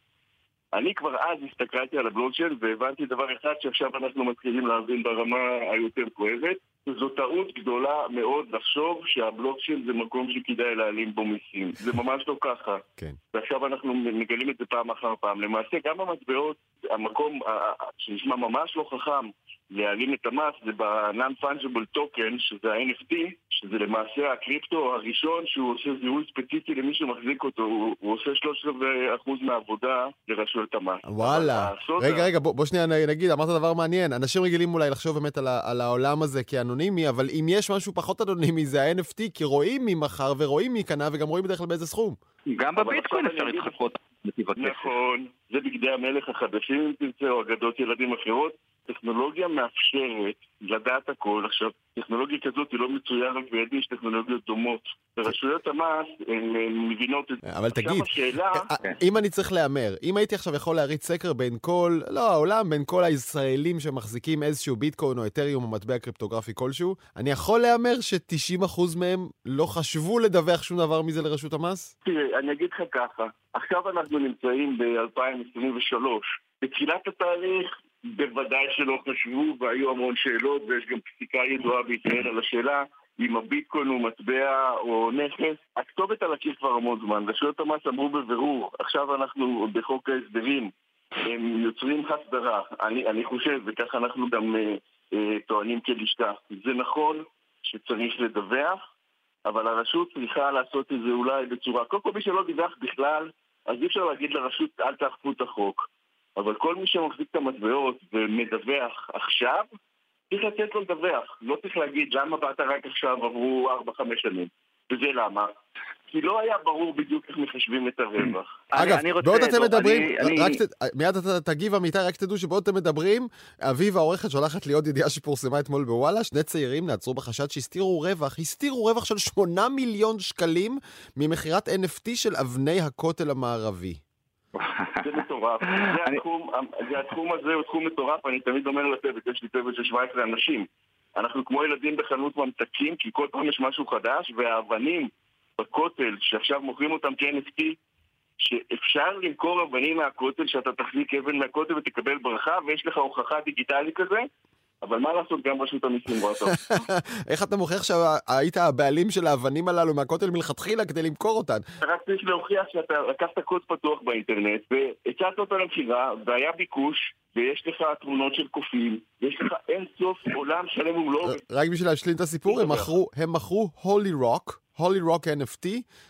[0.74, 5.38] אני כבר אז הסתכלתי על הבלוקצ'יין והבנתי דבר אחד שעכשיו אנחנו מתחילים להבין ברמה
[5.72, 6.56] היותר כואבת
[6.86, 11.72] זו טעות גדולה מאוד לחשוב שהבלוקצ'יין זה מקום שכדאי להעלים בו מיסים.
[11.72, 12.76] זה ממש לא ככה.
[12.96, 13.12] כן.
[13.34, 15.40] ועכשיו אנחנו מגלים את זה פעם אחר פעם.
[15.40, 16.56] למעשה גם המטבעות,
[16.90, 17.40] המקום
[17.98, 19.30] שנשמע ממש לא חכם
[19.70, 23.14] להעלים את המס זה ב-non-fungible token, שזה ה-NFT,
[23.50, 28.30] שזה למעשה הקריפטו הראשון שהוא עושה זיהוי ספציפי למי שמחזיק אותו, הוא, הוא עושה
[29.30, 31.00] 13% מהעבודה לרשויות המס.
[31.04, 31.70] וואלה.
[32.02, 34.12] רגע, רגע, בוא, בוא שנייה נגיד, אמרת דבר מעניין.
[34.12, 37.92] אנשים רגילים אולי לחשוב באמת על, ה, על העולם הזה כאנונימי, אבל אם יש משהו
[37.92, 41.66] פחות אנונימי זה ה-NFT, כי רואים מי מכר ורואים מי קנה וגם רואים בדרך כלל
[41.66, 42.14] באיזה סכום.
[42.56, 43.98] גם בביטקוין אפשר להתחקות.
[44.56, 48.52] נכון, זה בגדי המלך החדשים אם תרצה, או אגדות ילדים אחרות.
[48.92, 51.42] טכנולוגיה מאפשרת לדעת הכל.
[51.46, 54.80] עכשיו, טכנולוגיה כזאת היא לא מצויה רק בידי, יש טכנולוגיות דומות.
[55.16, 56.06] ורשויות המס
[56.70, 57.58] מבינות את זה.
[57.58, 58.52] אבל תגיד, השאלה...
[58.52, 62.30] אה, אה, אם אני צריך להמר, אם הייתי עכשיו יכול להריץ סקר בין כל, לא
[62.30, 67.60] העולם, בין כל הישראלים שמחזיקים איזשהו ביטקוין או אתריום או מטבע קריפטוגרפי כלשהו, אני יכול
[67.60, 71.96] להמר ש-90% מהם לא חשבו לדווח שום דבר מזה לרשות המס?
[72.04, 76.04] תראה, אני אגיד לך ככה, עכשיו אנחנו נמצאים ב-2023.
[76.62, 82.84] בתחילת התהליך בוודאי שלא חשבו והיו המון שאלות ויש גם פסיקה ידועה בישראל על השאלה
[83.20, 85.56] אם הביטקוין הוא מטבע או נכס.
[85.76, 87.28] הכתובת על הקיר כבר המון זמן.
[87.28, 90.70] רשויות המס אמרו בבירור, עכשיו אנחנו בחוק ההסדרים,
[91.12, 92.62] הם יוצרים הסדרה.
[92.82, 94.76] אני, אני חושב, וככה אנחנו גם אה,
[95.12, 97.24] אה, טוענים כלשכה, זה נכון
[97.62, 98.94] שצריך לדווח,
[99.44, 101.84] אבל הרשות צריכה לעשות את זה אולי בצורה...
[101.84, 103.30] קודם כל מי שלא דיווח בכלל,
[103.66, 105.88] אז אי אפשר להגיד לרשות אל תאכפו את החוק.
[106.36, 109.64] אבל כל מי שמחזיק את המטבעות ומדווח עכשיו,
[110.30, 111.38] צריך לתת לו לדווח.
[111.40, 114.48] לא צריך להגיד למה באת רק עכשיו עברו 4-5 שנים.
[114.92, 115.46] וזה למה?
[116.06, 118.58] כי לא היה ברור בדיוק איך מחשבים את הרווח.
[118.70, 120.02] אגב, בעוד אתם מדברים,
[120.94, 123.28] מיד אתה תגיב אמיתי, רק תדעו שבעוד אתם מדברים,
[123.60, 128.38] אביבה העורכת שולחת לי עוד ידיעה שפורסמה אתמול בוואלה, שני צעירים נעצרו בחשד שהסתירו רווח,
[128.38, 130.78] הסתירו רווח של 8 מיליון שקלים
[131.16, 134.09] ממכירת NFT של אבני הכותל המערבי.
[135.04, 135.60] זה מטורף.
[136.90, 140.22] זה התחום הזה הוא תחום מטורף, אני תמיד אומר לצוות, יש לי צוות של 17
[140.22, 140.66] אנשים.
[141.16, 145.08] אנחנו כמו ילדים בחנות ממתקים, כי כל פעם יש משהו חדש, והאבנים
[145.60, 147.62] בכותל, שעכשיו מוכרים אותם כ-NFT,
[148.38, 154.20] שאפשר למכור אבנים מהכותל, שאתה תחזיק אבן מהכותל ותקבל ברכה, ויש לך הוכחה דיגיטלית כזה,
[154.82, 156.48] אבל מה לעשות, גם רשות המיסים רואה טוב.
[157.30, 161.58] איך אתה מוכיח שהיית הבעלים של האבנים הללו מהכותל מלכתחילה כדי למכור אותן?
[161.78, 167.64] אתה רק צריך להוכיח שאתה לקחת קוד פתוח באינטרנט, והצעת אותו למכירה, והיה ביקוש, ויש
[167.66, 171.28] לך תמונות של קופים, ויש לך אין סוף עולם שלם ומלואו.
[171.52, 172.60] רק בשביל להשלים את הסיפור,
[173.16, 174.60] הם מכרו הולי רוק.
[174.76, 175.68] הולי רוק NFT,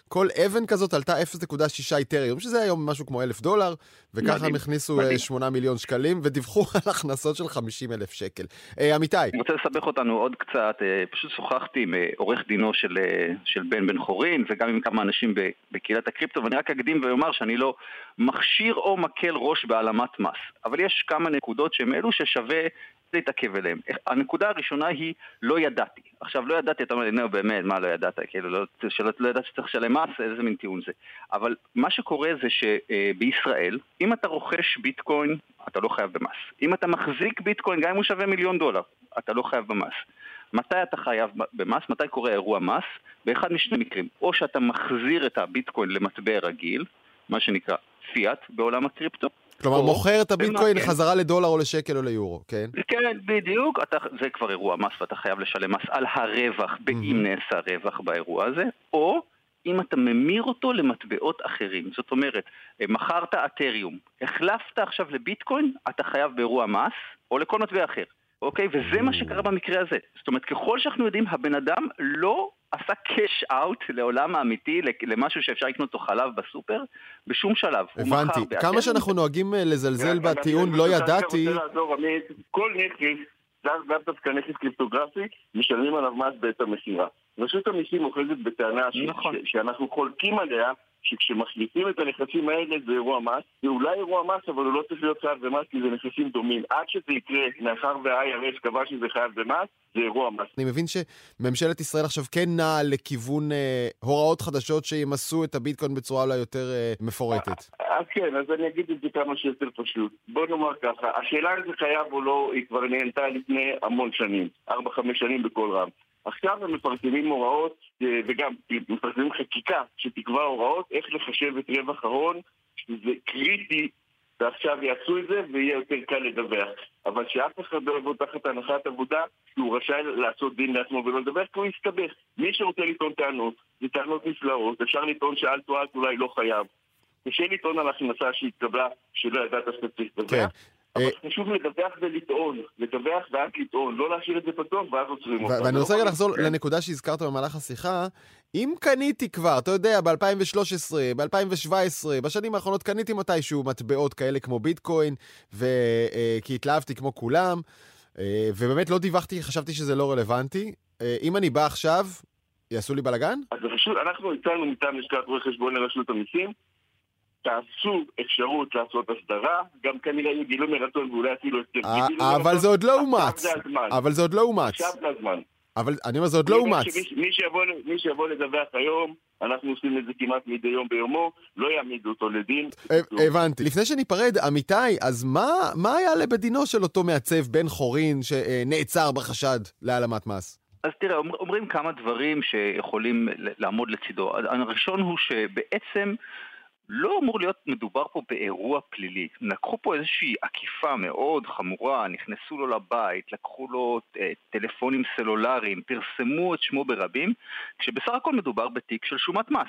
[0.08, 3.74] כל אבן כזאת עלתה 0.6 איתריום, שזה היום משהו כמו אלף דולר,
[4.14, 5.18] וככה הם הכניסו מדהים.
[5.18, 8.44] 8 מיליון שקלים, ודיווחו על הכנסות של 50 אלף שקל.
[8.80, 9.16] אה, עמיתי.
[9.16, 13.28] אני רוצה לסבך אותנו עוד קצת, אה, פשוט שוחחתי עם אה, עורך דינו של, אה,
[13.44, 15.34] של בן בן חורין, וגם עם כמה אנשים
[15.72, 17.74] בקהילת הקריפטו, ואני רק אקדים ואומר שאני לא
[18.18, 22.60] מכשיר או מקל ראש בהעלמת מס, אבל יש כמה נקודות שהן אלו ששווה
[23.14, 23.80] להתעכב אליהם.
[24.06, 26.00] הנקודה הראשונה היא לא ידעתי.
[26.20, 28.18] עכשיו, לא ידעתי, אתה אומר לי, נו באמת, מה לא ידעת?
[28.28, 30.92] כאילו, לא, שלא, לא ידעת שצריך לשלם מס, איזה מין טיעון זה.
[31.32, 35.36] אבל מה שקורה זה שבישראל, אם אתה רוכש ביטקוין,
[35.68, 36.36] אתה לא חייב במס.
[36.62, 38.82] אם אתה מחזיק ביטקוין, גם אם הוא שווה מיליון דולר,
[39.18, 39.94] אתה לא חייב במס.
[40.52, 41.82] מתי אתה חייב במס?
[41.88, 42.84] מתי קורה אירוע מס?
[43.24, 44.08] באחד משני מקרים.
[44.22, 46.84] או שאתה מחזיר את הביטקוין למטבע רגיל,
[47.28, 47.76] מה שנקרא
[48.12, 49.28] פיאט בעולם הקריפטו,
[49.62, 50.86] כלומר, מוכר את הביטקוין כן.
[50.86, 52.70] חזרה לדולר או לשקל או ליורו, כן?
[52.88, 53.78] כן, בדיוק.
[53.82, 57.14] אתה, זה כבר אירוע מס ואתה חייב לשלם מס על הרווח, mm-hmm.
[57.14, 59.22] נעשה רווח באירוע הזה, או
[59.66, 61.90] אם אתה ממיר אותו למטבעות אחרים.
[61.96, 62.44] זאת אומרת,
[62.88, 66.92] מכרת אתריום, החלפת עכשיו לביטקוין, אתה חייב באירוע מס,
[67.30, 68.04] או לכל מטבע אחר.
[68.42, 68.68] אוקיי?
[68.68, 69.98] וזה מה שקרה במקרה הזה.
[70.18, 75.66] זאת אומרת, ככל שאנחנו יודעים, הבן אדם לא עשה קאש אאוט לעולם האמיתי, למשהו שאפשר
[75.66, 76.82] לקנות אותו חלב בסופר,
[77.26, 77.86] בשום שלב.
[77.96, 78.40] הבנתי.
[78.60, 81.46] כמה שאנחנו נוהגים אה, לזלזל בטיעון לא ידעתי...
[82.50, 83.18] כל נכס,
[83.64, 85.20] לאו דווקא נכס קריפטוגרפי,
[85.54, 87.06] משלמים עליו מס בעת המכירה.
[87.40, 89.36] רשות המיסים אוחזת בטענה נכון.
[89.44, 90.72] שאנחנו חולקים עליה,
[91.02, 95.02] שכשמחליפים את הנכסים האלה זה אירוע מס, זה אולי אירוע מס, אבל הוא לא צריך
[95.02, 96.62] להיות חייב במס כי זה נכסים דומים.
[96.70, 100.46] עד שזה יקרה, מאחר וה-IRS קבע שזה חייב במס, זה אירוע מס.
[100.58, 106.24] אני מבין שממשלת ישראל עכשיו כן נעה לכיוון אה, הוראות חדשות שימסו את הביטקוין בצורה
[106.24, 107.60] אולי יותר אה, מפורטת.
[107.80, 110.12] אז כן, אז אני אגיד את זה כמה שיותר פשוט.
[110.28, 114.48] בוא נאמר ככה, השאלה אם זה חייב או לא, היא כבר נהנתה לפני המון שנים,
[114.70, 114.74] 4-5
[115.14, 115.88] שנים בכל רם.
[116.24, 118.54] עכשיו הם מפרסמים הוראות, אה, וגם
[118.88, 122.40] מפרסמים חקיקה שתקבע הוראות איך לחשב את רווח ההון,
[122.76, 123.88] שזה קריטי,
[124.40, 126.68] ועכשיו יעשו את זה ויהיה יותר קל לדווח.
[127.06, 129.22] אבל שאף אחד לא יבוא תחת הנחת עבודה
[129.54, 132.12] שהוא רשאי לעשות דין לעצמו ולא לדווח כי הוא יסתבך.
[132.38, 136.66] מי שרוצה לטעון טענות, זה טענות נפלאות, אפשר לטעון שאל תועד אולי לא חייב.
[137.28, 140.50] קשה לטעון על הכנסה שהתקבלה שלא ידעת שאתה צריך לדווח.
[140.96, 145.44] אבל אה, חשוב לדווח ולטעון, לדווח ואז לטעון, לא להשאיר את זה פתוח ואז עוצרים
[145.44, 145.64] אותנו.
[145.64, 146.42] ואני רוצה רגע לחזור כן.
[146.42, 148.06] לנקודה שהזכרת במהלך השיחה.
[148.54, 155.14] אם קניתי כבר, אתה יודע, ב-2013, ב-2017, בשנים האחרונות קניתי מתישהו מטבעות כאלה כמו ביטקוין.
[155.62, 157.58] אה, כי התלהבתי כמו כולם,
[158.18, 160.72] אה, ובאמת לא דיווחתי, חשבתי שזה לא רלוונטי.
[161.22, 162.04] אם אני בא עכשיו,
[162.70, 163.38] יעשו לי בלאגן?
[163.50, 163.58] אז
[164.02, 166.52] אנחנו הצענו מטעם לשכת רואי חשבון לרשות המיסים,
[167.42, 171.88] תעשו אפשרות לעשות הסדרה, גם כנראה יהיה גילוי מרצון ואולי אפילו הסדר.
[172.20, 173.46] אה, אבל זה עוד לא אומץ.
[173.90, 174.68] אבל זה עוד לא אומץ.
[174.68, 175.40] עכשיו זה הזמן.
[175.76, 176.86] אבל אני אומר, זה עוד לא אומץ.
[177.86, 182.28] מי שיבוא לדווח היום, אנחנו עושים את זה כמעט מדי יום ביומו, לא יעמידו אותו
[182.28, 182.68] לדין.
[183.28, 183.64] הבנתי.
[183.64, 185.24] לפני שניפרד, אמיתי, אז
[185.74, 190.58] מה היה לבדינו של אותו מעצב בן חורין שנעצר בחשד להעלמת מס?
[190.84, 194.32] אז תראה, אומרים כמה דברים שיכולים לעמוד לצידו.
[194.36, 196.14] הראשון הוא שבעצם
[196.92, 199.28] לא אמור להיות מדובר פה באירוע פלילי.
[199.40, 206.54] לקחו פה איזושהי עקיפה מאוד חמורה, נכנסו לו לבית, לקחו לו אה, טלפונים סלולריים, פרסמו
[206.54, 207.32] את שמו ברבים,
[207.78, 209.68] כשבסך הכל מדובר בתיק של שומת מס.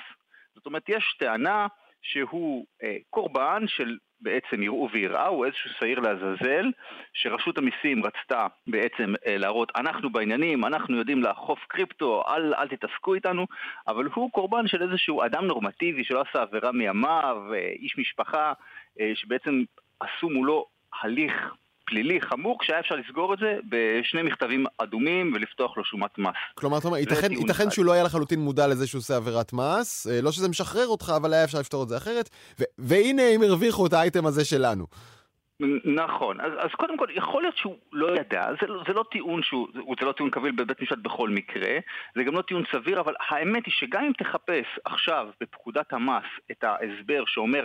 [0.54, 1.66] זאת אומרת, יש טענה
[2.02, 6.70] שהוא אה, קורבן של בעצם יראו ויראו, איזשהו שעיר לעזאזל,
[7.12, 13.14] שרשות המיסים רצתה בעצם אה, להראות, אנחנו בעניינים, אנחנו יודעים לאכוף קריפטו, אל, אל תתעסקו
[13.14, 13.46] איתנו,
[13.88, 18.52] אבל הוא קורבן של איזשהו אדם נורמטיבי שלא עשה עבירה מימיו, אה, איש משפחה,
[19.00, 19.62] אה, שבעצם
[20.00, 20.66] עשו מולו
[21.02, 26.34] הליך פלילי חמור, כשהיה אפשר לסגור את זה בשני מכתבים אדומים ולפתוח לו שומת מס.
[26.54, 30.06] כלומר, אתה אומר, ייתכן, ייתכן שהוא לא היה לחלוטין מודע לזה שהוא עושה עבירת מס,
[30.06, 33.42] אה, לא שזה משחרר אותך, אבל היה אפשר לפתור את זה אחרת, ו- והנה הם
[33.42, 34.86] הרוויחו את האייטם הזה שלנו.
[35.84, 39.68] נכון, אז, אז קודם כל, יכול להיות שהוא לא ידע, זה, זה לא טיעון שהוא,
[40.00, 41.78] זה לא טיעון קביל בבית משפט בכל מקרה,
[42.14, 46.64] זה גם לא טיעון סביר, אבל האמת היא שגם אם תחפש עכשיו בפקודת המס את
[46.64, 47.64] ההסבר שאומר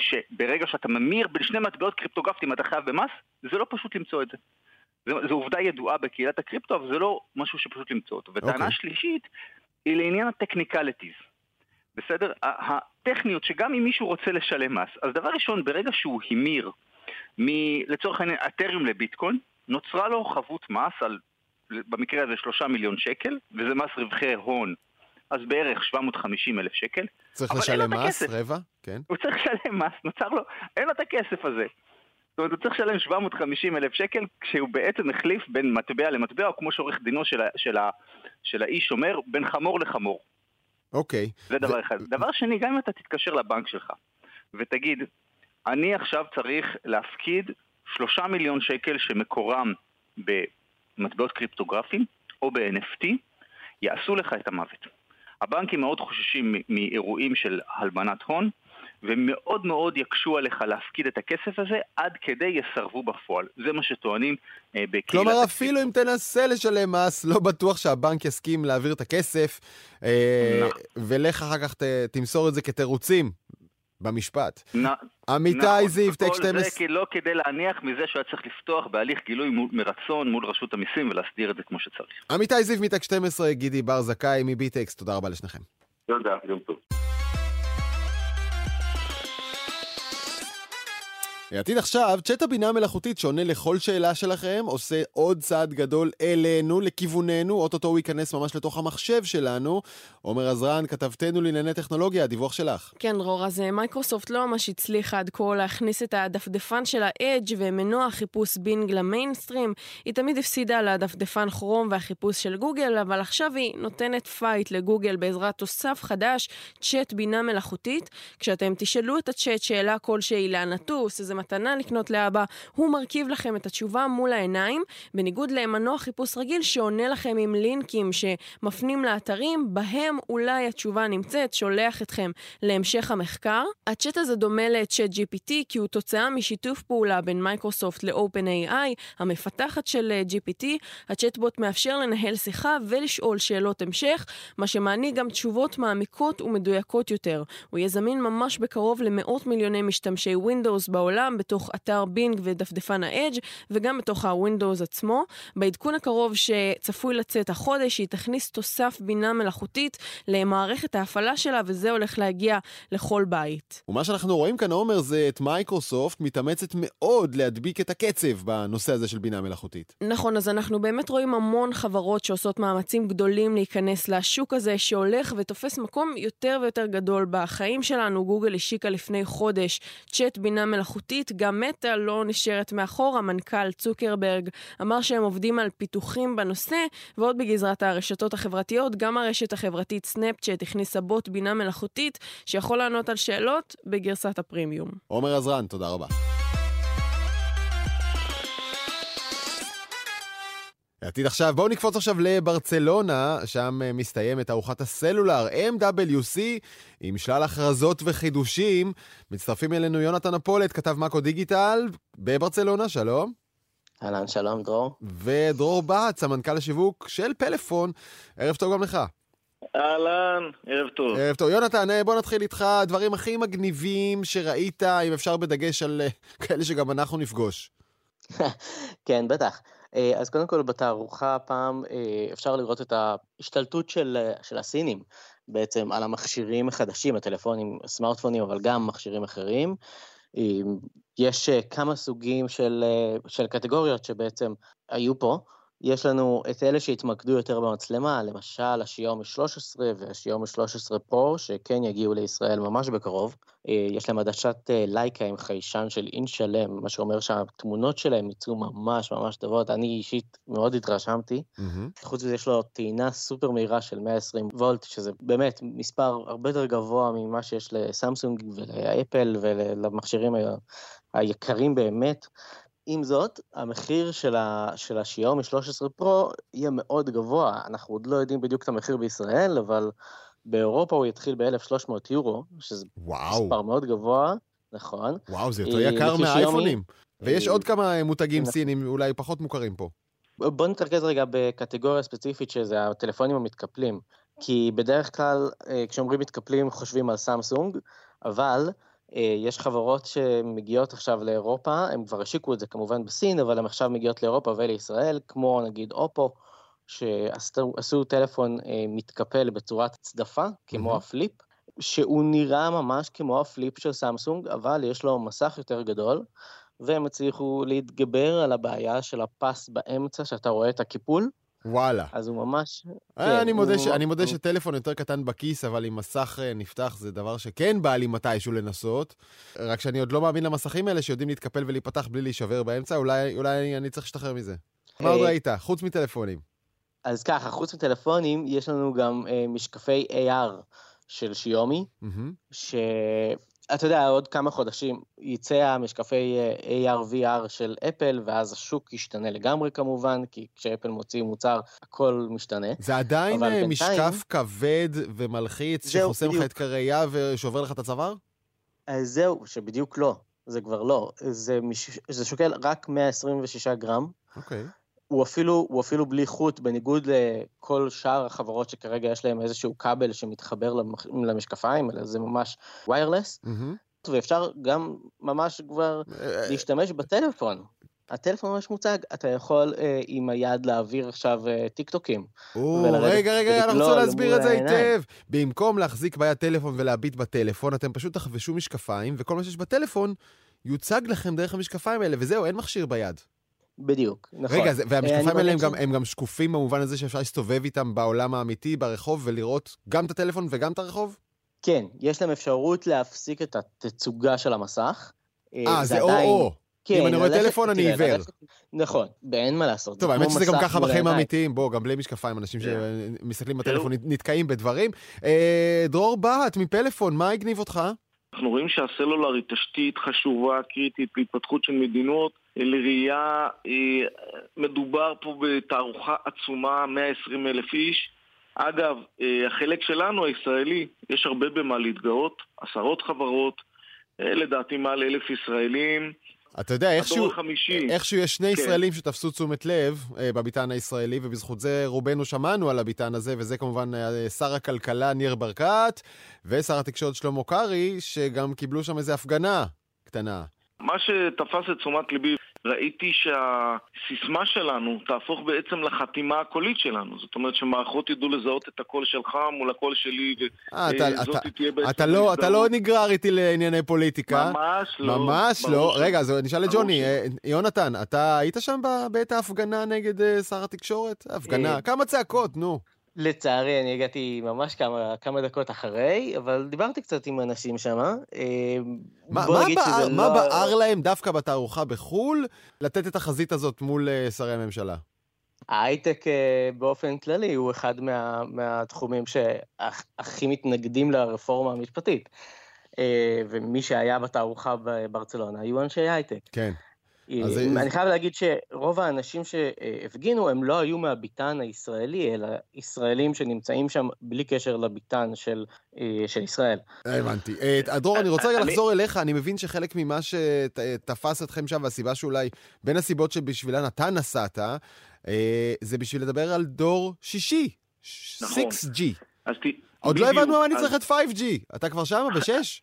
[0.00, 3.10] שברגע שאתה ממיר בין שני מטבעות קריפטוגרפיים אתה חייב במס,
[3.42, 4.36] זה לא פשוט למצוא את זה.
[5.28, 8.32] זו עובדה ידועה בקהילת הקריפטו, אבל זה לא משהו שפשוט למצוא אותו.
[8.34, 8.54] וטענה okay.
[8.54, 8.72] אוקיי.
[8.72, 9.28] שלישית
[9.84, 11.14] היא לעניין הטכניקליטיז.
[11.94, 12.32] בסדר?
[12.42, 16.70] הטכניות שגם אם מישהו רוצה לשלם מס, אז דבר ראשון, ברגע שהוא המיר
[17.38, 17.46] מ...
[17.88, 21.18] לצורך העניין אתריום לביטקוין, נוצרה לו חבות מס על,
[21.70, 24.74] במקרה הזה שלושה מיליון שקל, וזה מס רווחי הון
[25.30, 27.06] אז בערך 750 אלף שקל.
[27.32, 28.58] צריך לשלם מס, רבע?
[28.82, 29.00] כן.
[29.06, 30.42] הוא צריך לשלם מס, נוצר לו,
[30.76, 31.66] אין לו את הכסף הזה.
[32.30, 36.56] זאת אומרת, הוא צריך לשלם 750 אלף שקל, כשהוא בעצם החליף בין מטבע למטבע, או
[36.56, 37.76] כמו שעורך דינו של, של,
[38.42, 40.20] של האיש אומר, בין חמור לחמור.
[40.92, 41.30] אוקיי.
[41.48, 41.80] זה דבר ו...
[41.80, 41.96] אחד.
[42.02, 43.92] דבר שני, גם אם אתה תתקשר לבנק שלך,
[44.54, 44.98] ותגיד,
[45.66, 47.50] אני עכשיו צריך להפקיד
[47.94, 49.72] שלושה מיליון שקל שמקורם
[50.18, 52.04] במטבעות קריפטוגרפיים,
[52.42, 53.06] או ב-NFT,
[53.82, 54.97] יעשו לך את המוות.
[55.42, 58.50] הבנקים מאוד חוששים מאירועים של הלבנת הון,
[59.02, 63.46] ומאוד מאוד יקשו עליך להפקיד את הכסף הזה עד כדי יסרבו בפועל.
[63.66, 64.36] זה מה שטוענים
[64.76, 65.10] אה, בקהילת...
[65.10, 69.60] כלומר, אפילו אם תנסה לשלם מס, לא בטוח שהבנק יסכים להעביר את הכסף,
[70.02, 70.80] אה, נכון.
[70.96, 73.30] ולך אחר כך ת, תמסור את זה כתירוצים
[74.00, 74.62] במשפט.
[75.28, 76.70] עמיתי נכון, זיו, טק 12...
[76.78, 81.10] זה לא כדי להניח מזה שהוא היה צריך לפתוח בהליך גילוי מרצון מול רשות המיסים
[81.10, 82.24] ולהסדיר את זה כמו שצריך.
[82.32, 85.58] עמיתי זיו מטק 12, גידי בר זכאי מביטקס, תודה רבה לשניכם.
[86.06, 86.76] תודה, יום טוב.
[91.52, 97.54] העתיד עכשיו, צ'אט הבינה המלאכותית שעונה לכל שאלה שלכם, עושה עוד צעד גדול אלינו, לכיווננו,
[97.54, 99.82] אוטוטו הוא ייכנס ממש לתוך המחשב שלנו.
[100.22, 102.92] עומר עזרן, כתבתנו לענייני טכנולוגיה, הדיווח שלך.
[102.98, 107.54] כן, דרור, אז אה, מייקרוסופט לא ממש הצליחה עד כה להכניס את הדפדפן של האדג'
[107.58, 109.74] ומנוע חיפוש בינג למיינסטרים.
[110.04, 115.58] היא תמיד הפסידה לדפדפן כרום והחיפוש של גוגל, אבל עכשיו היא נותנת fight לגוגל בעזרת
[115.58, 116.48] תוסף חדש,
[116.80, 118.10] צ'אט בינה מלאכותית.
[118.38, 120.72] כשאתם תשאלו את הצ'אט שאלה כלשהי לאן
[121.38, 124.82] מתנה לקנות לאבא, הוא מרכיב לכם את התשובה מול העיניים,
[125.14, 132.02] בניגוד למנוע חיפוש רגיל שעונה לכם עם לינקים שמפנים לאתרים, בהם אולי התשובה נמצאת, שולח
[132.02, 132.30] אתכם
[132.62, 133.64] להמשך המחקר.
[133.86, 140.12] הצ'אט הזה דומה לצ'אט GPT כי הוא תוצאה משיתוף פעולה בין מייקרוסופט ל-OpenAI, המפתחת של
[140.12, 140.64] אה, GPT.
[141.08, 144.26] הצ'אטבוט מאפשר לנהל שיחה ולשאול שאלות המשך,
[144.58, 147.42] מה שמעניק גם תשובות מעמיקות ומדויקות יותר.
[147.70, 153.38] הוא יהיה זמין ממש בקרוב למאות מיליוני משתמשי Windows בעולם, בתוך אתר בינג ודפדפן האדג'
[153.70, 155.24] וגם בתוך הווינדוס עצמו.
[155.56, 162.18] בעדכון הקרוב שצפוי לצאת החודש, היא תכניס תוסף בינה מלאכותית למערכת ההפעלה שלה, וזה הולך
[162.18, 162.58] להגיע
[162.92, 163.82] לכל בית.
[163.88, 169.08] ומה שאנחנו רואים כאן, עומר, זה את מייקרוסופט מתאמצת מאוד להדביק את הקצב בנושא הזה
[169.08, 169.94] של בינה מלאכותית.
[170.00, 175.78] נכון, אז אנחנו באמת רואים המון חברות שעושות מאמצים גדולים להיכנס לשוק הזה, שהולך ותופס
[175.78, 178.24] מקום יותר ויותר גדול בחיים שלנו.
[178.24, 179.80] גוגל השיקה לפני חודש
[180.12, 183.18] צ'אט בינה מלאכותית, גם מטא לא נשארת מאחור.
[183.18, 184.48] המנכ"ל צוקרברג
[184.82, 186.76] אמר שהם עובדים על פיתוחים בנושא,
[187.18, 193.16] ועוד בגזרת הרשתות החברתיות, גם הרשת החברתית סנאפצ'אט הכניסה בוט בינה מלאכותית, שיכול לענות על
[193.16, 194.88] שאלות בגרסת הפרימיום.
[195.06, 196.06] עומר עזרן, תודה רבה.
[201.00, 206.38] עתיד עכשיו, בואו נקפוץ עכשיו לברצלונה, שם אה, מסתיימת ארוחת הסלולר MWC
[207.00, 208.92] עם שלל הכרזות וחידושים.
[209.30, 213.32] מצטרפים אלינו יונתן אפולט, כתב מאקו דיגיטל בברצלונה, שלום.
[214.02, 214.96] אהלן, שלום, דרור.
[215.02, 217.92] ודרור בת, סמנכ"ל השיווק של פלאפון.
[218.36, 218.98] ערב טוב גם לך.
[219.76, 221.18] אהלן, ערב טוב.
[221.18, 221.50] ערב טוב.
[221.50, 226.08] יונתן, אה, בוא נתחיל איתך, הדברים הכי מגניבים שראית, אם אפשר בדגש על אה,
[226.46, 227.70] כאלה שגם אנחנו נפגוש.
[229.06, 229.60] כן, בטח.
[229.94, 231.84] אה, אז קודם כל בתערוכה הפעם
[232.32, 235.02] אפשר לראות את ההשתלטות של, של הסינים
[235.48, 239.76] בעצם על המכשירים החדשים, הטלפונים, הסמארטפונים, אבל גם מכשירים אחרים.
[241.18, 242.84] יש כמה סוגים של,
[243.26, 244.54] של קטגוריות שבעצם
[244.88, 245.38] היו פה.
[245.80, 252.14] יש לנו את אלה שהתמקדו יותר במצלמה, למשל השיומי 13 והשיומי 13 פרו, שכן יגיעו
[252.14, 253.36] לישראל ממש בקרוב.
[253.68, 258.30] אה, יש להם עדשת אה, לייקה עם חיישן של אינץ' שלם, מה שאומר שהתמונות שלהם
[258.30, 259.70] יצאו ממש ממש טובות.
[259.70, 261.42] אני אישית מאוד התרשמתי.
[261.58, 262.04] Mm-hmm.
[262.04, 266.66] חוץ מזה יש לו טעינה סופר מהירה של 120 וולט, שזה באמת מספר הרבה יותר
[266.66, 270.34] גבוה ממה שיש לסמסונג ולאפל ולמכשירים
[271.14, 272.26] היקרים באמת.
[272.90, 277.60] עם זאת, המחיר של, ה, של השיומי 13 פרו יהיה מאוד גבוה.
[277.66, 279.90] אנחנו עוד לא יודעים בדיוק את המחיר בישראל, אבל
[280.44, 283.44] באירופה הוא יתחיל ב-1,300 יורו, שזה וואו.
[283.44, 284.34] מספר מאוד גבוה,
[284.72, 285.18] נכון.
[285.28, 286.82] וואו, זה יותר יקר מהאייפונים.
[287.20, 288.52] ויש אה, עוד כמה מותגים נכון.
[288.52, 289.88] סינים אולי פחות מוכרים פה.
[290.38, 294.00] בוא נתרכז רגע בקטגוריה ספציפית שזה הטלפונים המתקפלים.
[294.40, 297.78] כי בדרך כלל אה, כשאומרים מתקפלים חושבים על סמסונג,
[298.24, 303.58] אבל אה, יש חברות שמגיעות עכשיו לאירופה, הם כבר השיקו את זה כמובן בסין, אבל
[303.58, 306.32] הן עכשיו מגיעות לאירופה ולישראל, כמו נגיד אופו,
[306.86, 310.96] שעשו טלפון אה, מתקפל בצורת צדפה, כמו mm-hmm.
[310.96, 311.32] הפליפ,
[311.80, 316.24] שהוא נראה ממש כמו הפליפ של סמסונג, אבל יש לו מסך יותר גדול,
[316.80, 321.30] והם הצליחו להתגבר על הבעיה של הפס באמצע, שאתה רואה את הקיפול,
[321.64, 322.06] וואלה.
[322.12, 322.86] אז הוא ממש...
[323.18, 323.84] אה, כן, אני, מודה הוא...
[323.84, 323.86] ש...
[323.86, 324.30] אני מודה הוא...
[324.30, 328.52] שטלפון יותר קטן בכיס, אבל עם מסך אה, נפתח זה דבר שכן בא לי מתישהו
[328.52, 329.14] לנסות.
[329.58, 333.76] רק שאני עוד לא מאמין למסכים האלה שיודעים להתקפל ולהיפתח בלי להישבר באמצע, אולי, אולי
[333.76, 334.56] אני צריך להשתחרר מזה.
[335.00, 335.48] מה עוד אה, ראית?
[335.58, 336.38] חוץ מטלפונים.
[337.04, 340.62] אז ככה, חוץ מטלפונים, יש לנו גם אה, משקפי AR
[341.08, 342.06] של שיומי, mm-hmm.
[342.50, 342.74] ש...
[343.74, 349.70] אתה יודע, עוד כמה חודשים יצא המשקפי אה, AR-VR של אפל, ואז השוק ישתנה לגמרי
[349.70, 352.66] כמובן, כי כשאפל מוציא מוצר, הכל משתנה.
[352.78, 353.70] זה עדיין אה, בינתיים...
[353.70, 358.14] משקף כבד ומלחיץ, שחוסם לך את קרייה ושובר לך את הצוואר?
[358.88, 360.16] אה, זהו, שבדיוק לא.
[360.46, 361.10] זה כבר לא.
[361.20, 361.98] זה, מש...
[362.08, 364.06] זה שוקל רק 126 גרם.
[364.36, 364.62] אוקיי.
[364.62, 364.77] Okay.
[365.08, 370.12] הוא אפילו, הוא אפילו בלי חוט, בניגוד לכל שאר החברות שכרגע יש להם איזשהו כבל
[370.12, 370.74] שמתחבר
[371.12, 374.10] למשקפיים, אלא זה ממש ויירלס, mm-hmm.
[374.10, 377.64] ואפשר גם ממש כבר אה, להשתמש בטלפון.
[378.10, 382.26] הטלפון ממש מוצג, אתה יכול אה, עם היד להעביר עכשיו אה, טיקטוקים.
[382.56, 385.02] או, רגע, רגע, אנחנו רוצים להסביר את זה היטב.
[385.30, 390.14] במקום להחזיק ביד טלפון ולהביט בטלפון, אתם פשוט תחבשו משקפיים, וכל מה שיש בטלפון
[390.64, 393.20] יוצג לכם דרך המשקפיים האלה, וזהו, אין מכשיר ביד.
[393.78, 394.60] בדיוק, נכון.
[394.60, 397.64] רגע, זה- והמשקפיים אני האלה הם מאמין גם, הם גם שקופים במובן הזה שאפשר להסתובב
[397.64, 401.16] איתם בעולם האמיתי, ברחוב, ולראות גם את הטלפון וגם את הרחוב?
[401.62, 405.12] כן, יש להם אפשרות להפסיק את התצוגה של המסך.
[405.56, 406.52] אה, זה עדיין- או-או.
[406.84, 408.16] כן, אם אני רואה ללכת- טלפון, אני עיוור.
[408.72, 410.00] נכון, ואין מה לעשות.
[410.00, 411.06] טוב, זה האמת שזה גם ככה בחיים.
[411.06, 412.66] האמיתיים, בוא, גם בלי משקפיים, אנשים כן.
[413.22, 413.58] שמסתכלים.
[413.58, 414.90] בטלפון נתקעים בדברים.
[415.24, 417.80] אה, דרור בהט מפלאפון, מה הגניב אותך?
[418.34, 422.32] אנחנו רואים שהסלולר היא תשתית חשובה, קריטית להתפתחות של מדינות.
[422.64, 424.06] לראייה, אה,
[424.56, 428.10] מדובר פה בתערוכה עצומה, 120 אלף איש.
[428.54, 433.62] אגב, אה, החלק שלנו, הישראלי, יש הרבה במה להתגאות, עשרות חברות,
[434.20, 436.12] אה, לדעתי מעל אלף ישראלים.
[436.60, 437.30] אתה יודע, איכשהו.
[437.90, 438.62] איכשהו יש שני כן.
[438.62, 443.58] ישראלים שתפסו תשומת לב אה, בביתן הישראלי, ובזכות זה רובנו שמענו על הביתן הזה, וזה
[443.58, 446.00] כמובן אה, שר הכלכלה ניר ברקת,
[446.44, 449.64] ושר התקשורת שלמה קרעי, שגם קיבלו שם איזו הפגנה
[450.04, 450.44] קטנה.
[450.80, 452.36] מה שתפס את תשומת ליבי,
[452.66, 457.18] ראיתי שהסיסמה שלנו תהפוך בעצם לחתימה הקולית שלנו.
[457.18, 460.34] זאת אומרת שמערכות ידעו לזהות את הקול שלך מול הקול שלי,
[460.74, 462.66] אה, אתה, וזאת אתה, תהיה בעצם אתה, לא, אתה לא.
[462.70, 464.52] נגרר איתי לענייני פוליטיקה.
[464.54, 465.18] ממש לא.
[465.18, 465.92] ממש לא.
[465.96, 467.02] רגע, אז נשאל את ג'וני.
[467.02, 468.80] אה, יונתן, אתה היית שם
[469.12, 471.24] בעת ההפגנה נגד אה, שר התקשורת?
[471.30, 471.74] הפגנה.
[471.74, 472.80] אה, כמה צעקות, נו.
[473.18, 477.96] לצערי, אני הגעתי ממש כמה, כמה דקות אחרי, אבל דיברתי קצת עם אנשים שם.
[479.28, 480.34] מה, בוא מה, בער, שזה מה לא...
[480.34, 482.46] בער להם דווקא בתערוכה בחו"ל
[482.80, 484.96] לתת את החזית הזאת מול אה, שרי הממשלה?
[485.68, 492.28] ההייטק אה, באופן כללי הוא אחד מה, מהתחומים שהכי מתנגדים לרפורמה המשפטית.
[492.98, 496.40] אה, ומי שהיה בתערוכה בברצלונה היו אנשי הייטק.
[496.52, 496.72] כן.
[497.30, 502.48] אה, אז זה- אני חייב להגיד שרוב האנשים שהפגינו הם לא היו מהביתן הישראלי, אלא
[502.74, 505.64] ישראלים שנמצאים שם בלי קשר לביתן של,
[506.00, 506.78] אה, של ישראל.
[507.04, 507.54] הבנתי.
[507.62, 512.14] אה, דרור, אני רוצה רגע לחזור אליך, אני מבין שחלק ממה שתפס אתכם שם, והסיבה
[512.14, 512.48] שאולי,
[512.84, 514.58] בין הסיבות שבשבילן אתה נסעת,
[515.80, 517.68] זה בשביל לדבר על דור שישי.
[518.42, 518.62] נכון.
[518.70, 519.02] 6G.
[519.46, 519.66] אז ת...
[520.00, 520.26] עוד לא.
[520.30, 521.42] הבנו מה אני צריך את 5G.
[521.76, 522.82] אתה כבר שם, בשש?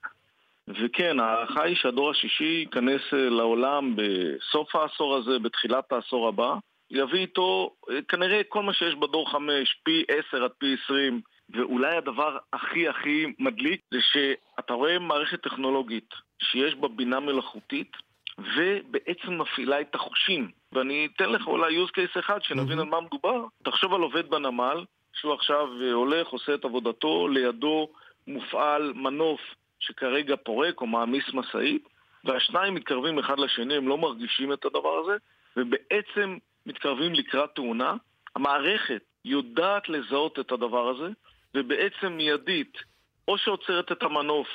[0.67, 6.53] וכן, ההערכה היא שהדור השישי ייכנס אה, לעולם בסוף העשור הזה, בתחילת העשור הבא.
[6.91, 11.21] יביא איתו אה, כנראה כל מה שיש בדור חמש, פי עשר עד פי עשרים.
[11.49, 16.09] ואולי הדבר הכי הכי מדליק זה שאתה רואה מערכת טכנולוגית
[16.41, 17.91] שיש בה בינה מלאכותית
[18.37, 20.51] ובעצם מפעילה את החושים.
[20.71, 22.93] ואני אתן לך אולי use case אחד שנבין מהמם.
[22.93, 23.45] על מה מדובר.
[23.63, 27.87] תחשוב על עובד בנמל שהוא עכשיו אה, הולך, עושה את עבודתו, לידו
[28.27, 29.41] מופעל מנוף
[29.85, 31.87] שכרגע פורק או מעמיס משאית,
[32.23, 35.17] והשניים מתקרבים אחד לשני, הם לא מרגישים את הדבר הזה,
[35.57, 37.93] ובעצם מתקרבים לקראת תאונה.
[38.35, 41.09] המערכת יודעת לזהות את הדבר הזה,
[41.55, 42.77] ובעצם מיידית
[43.27, 44.47] או שעוצרת את המנוף,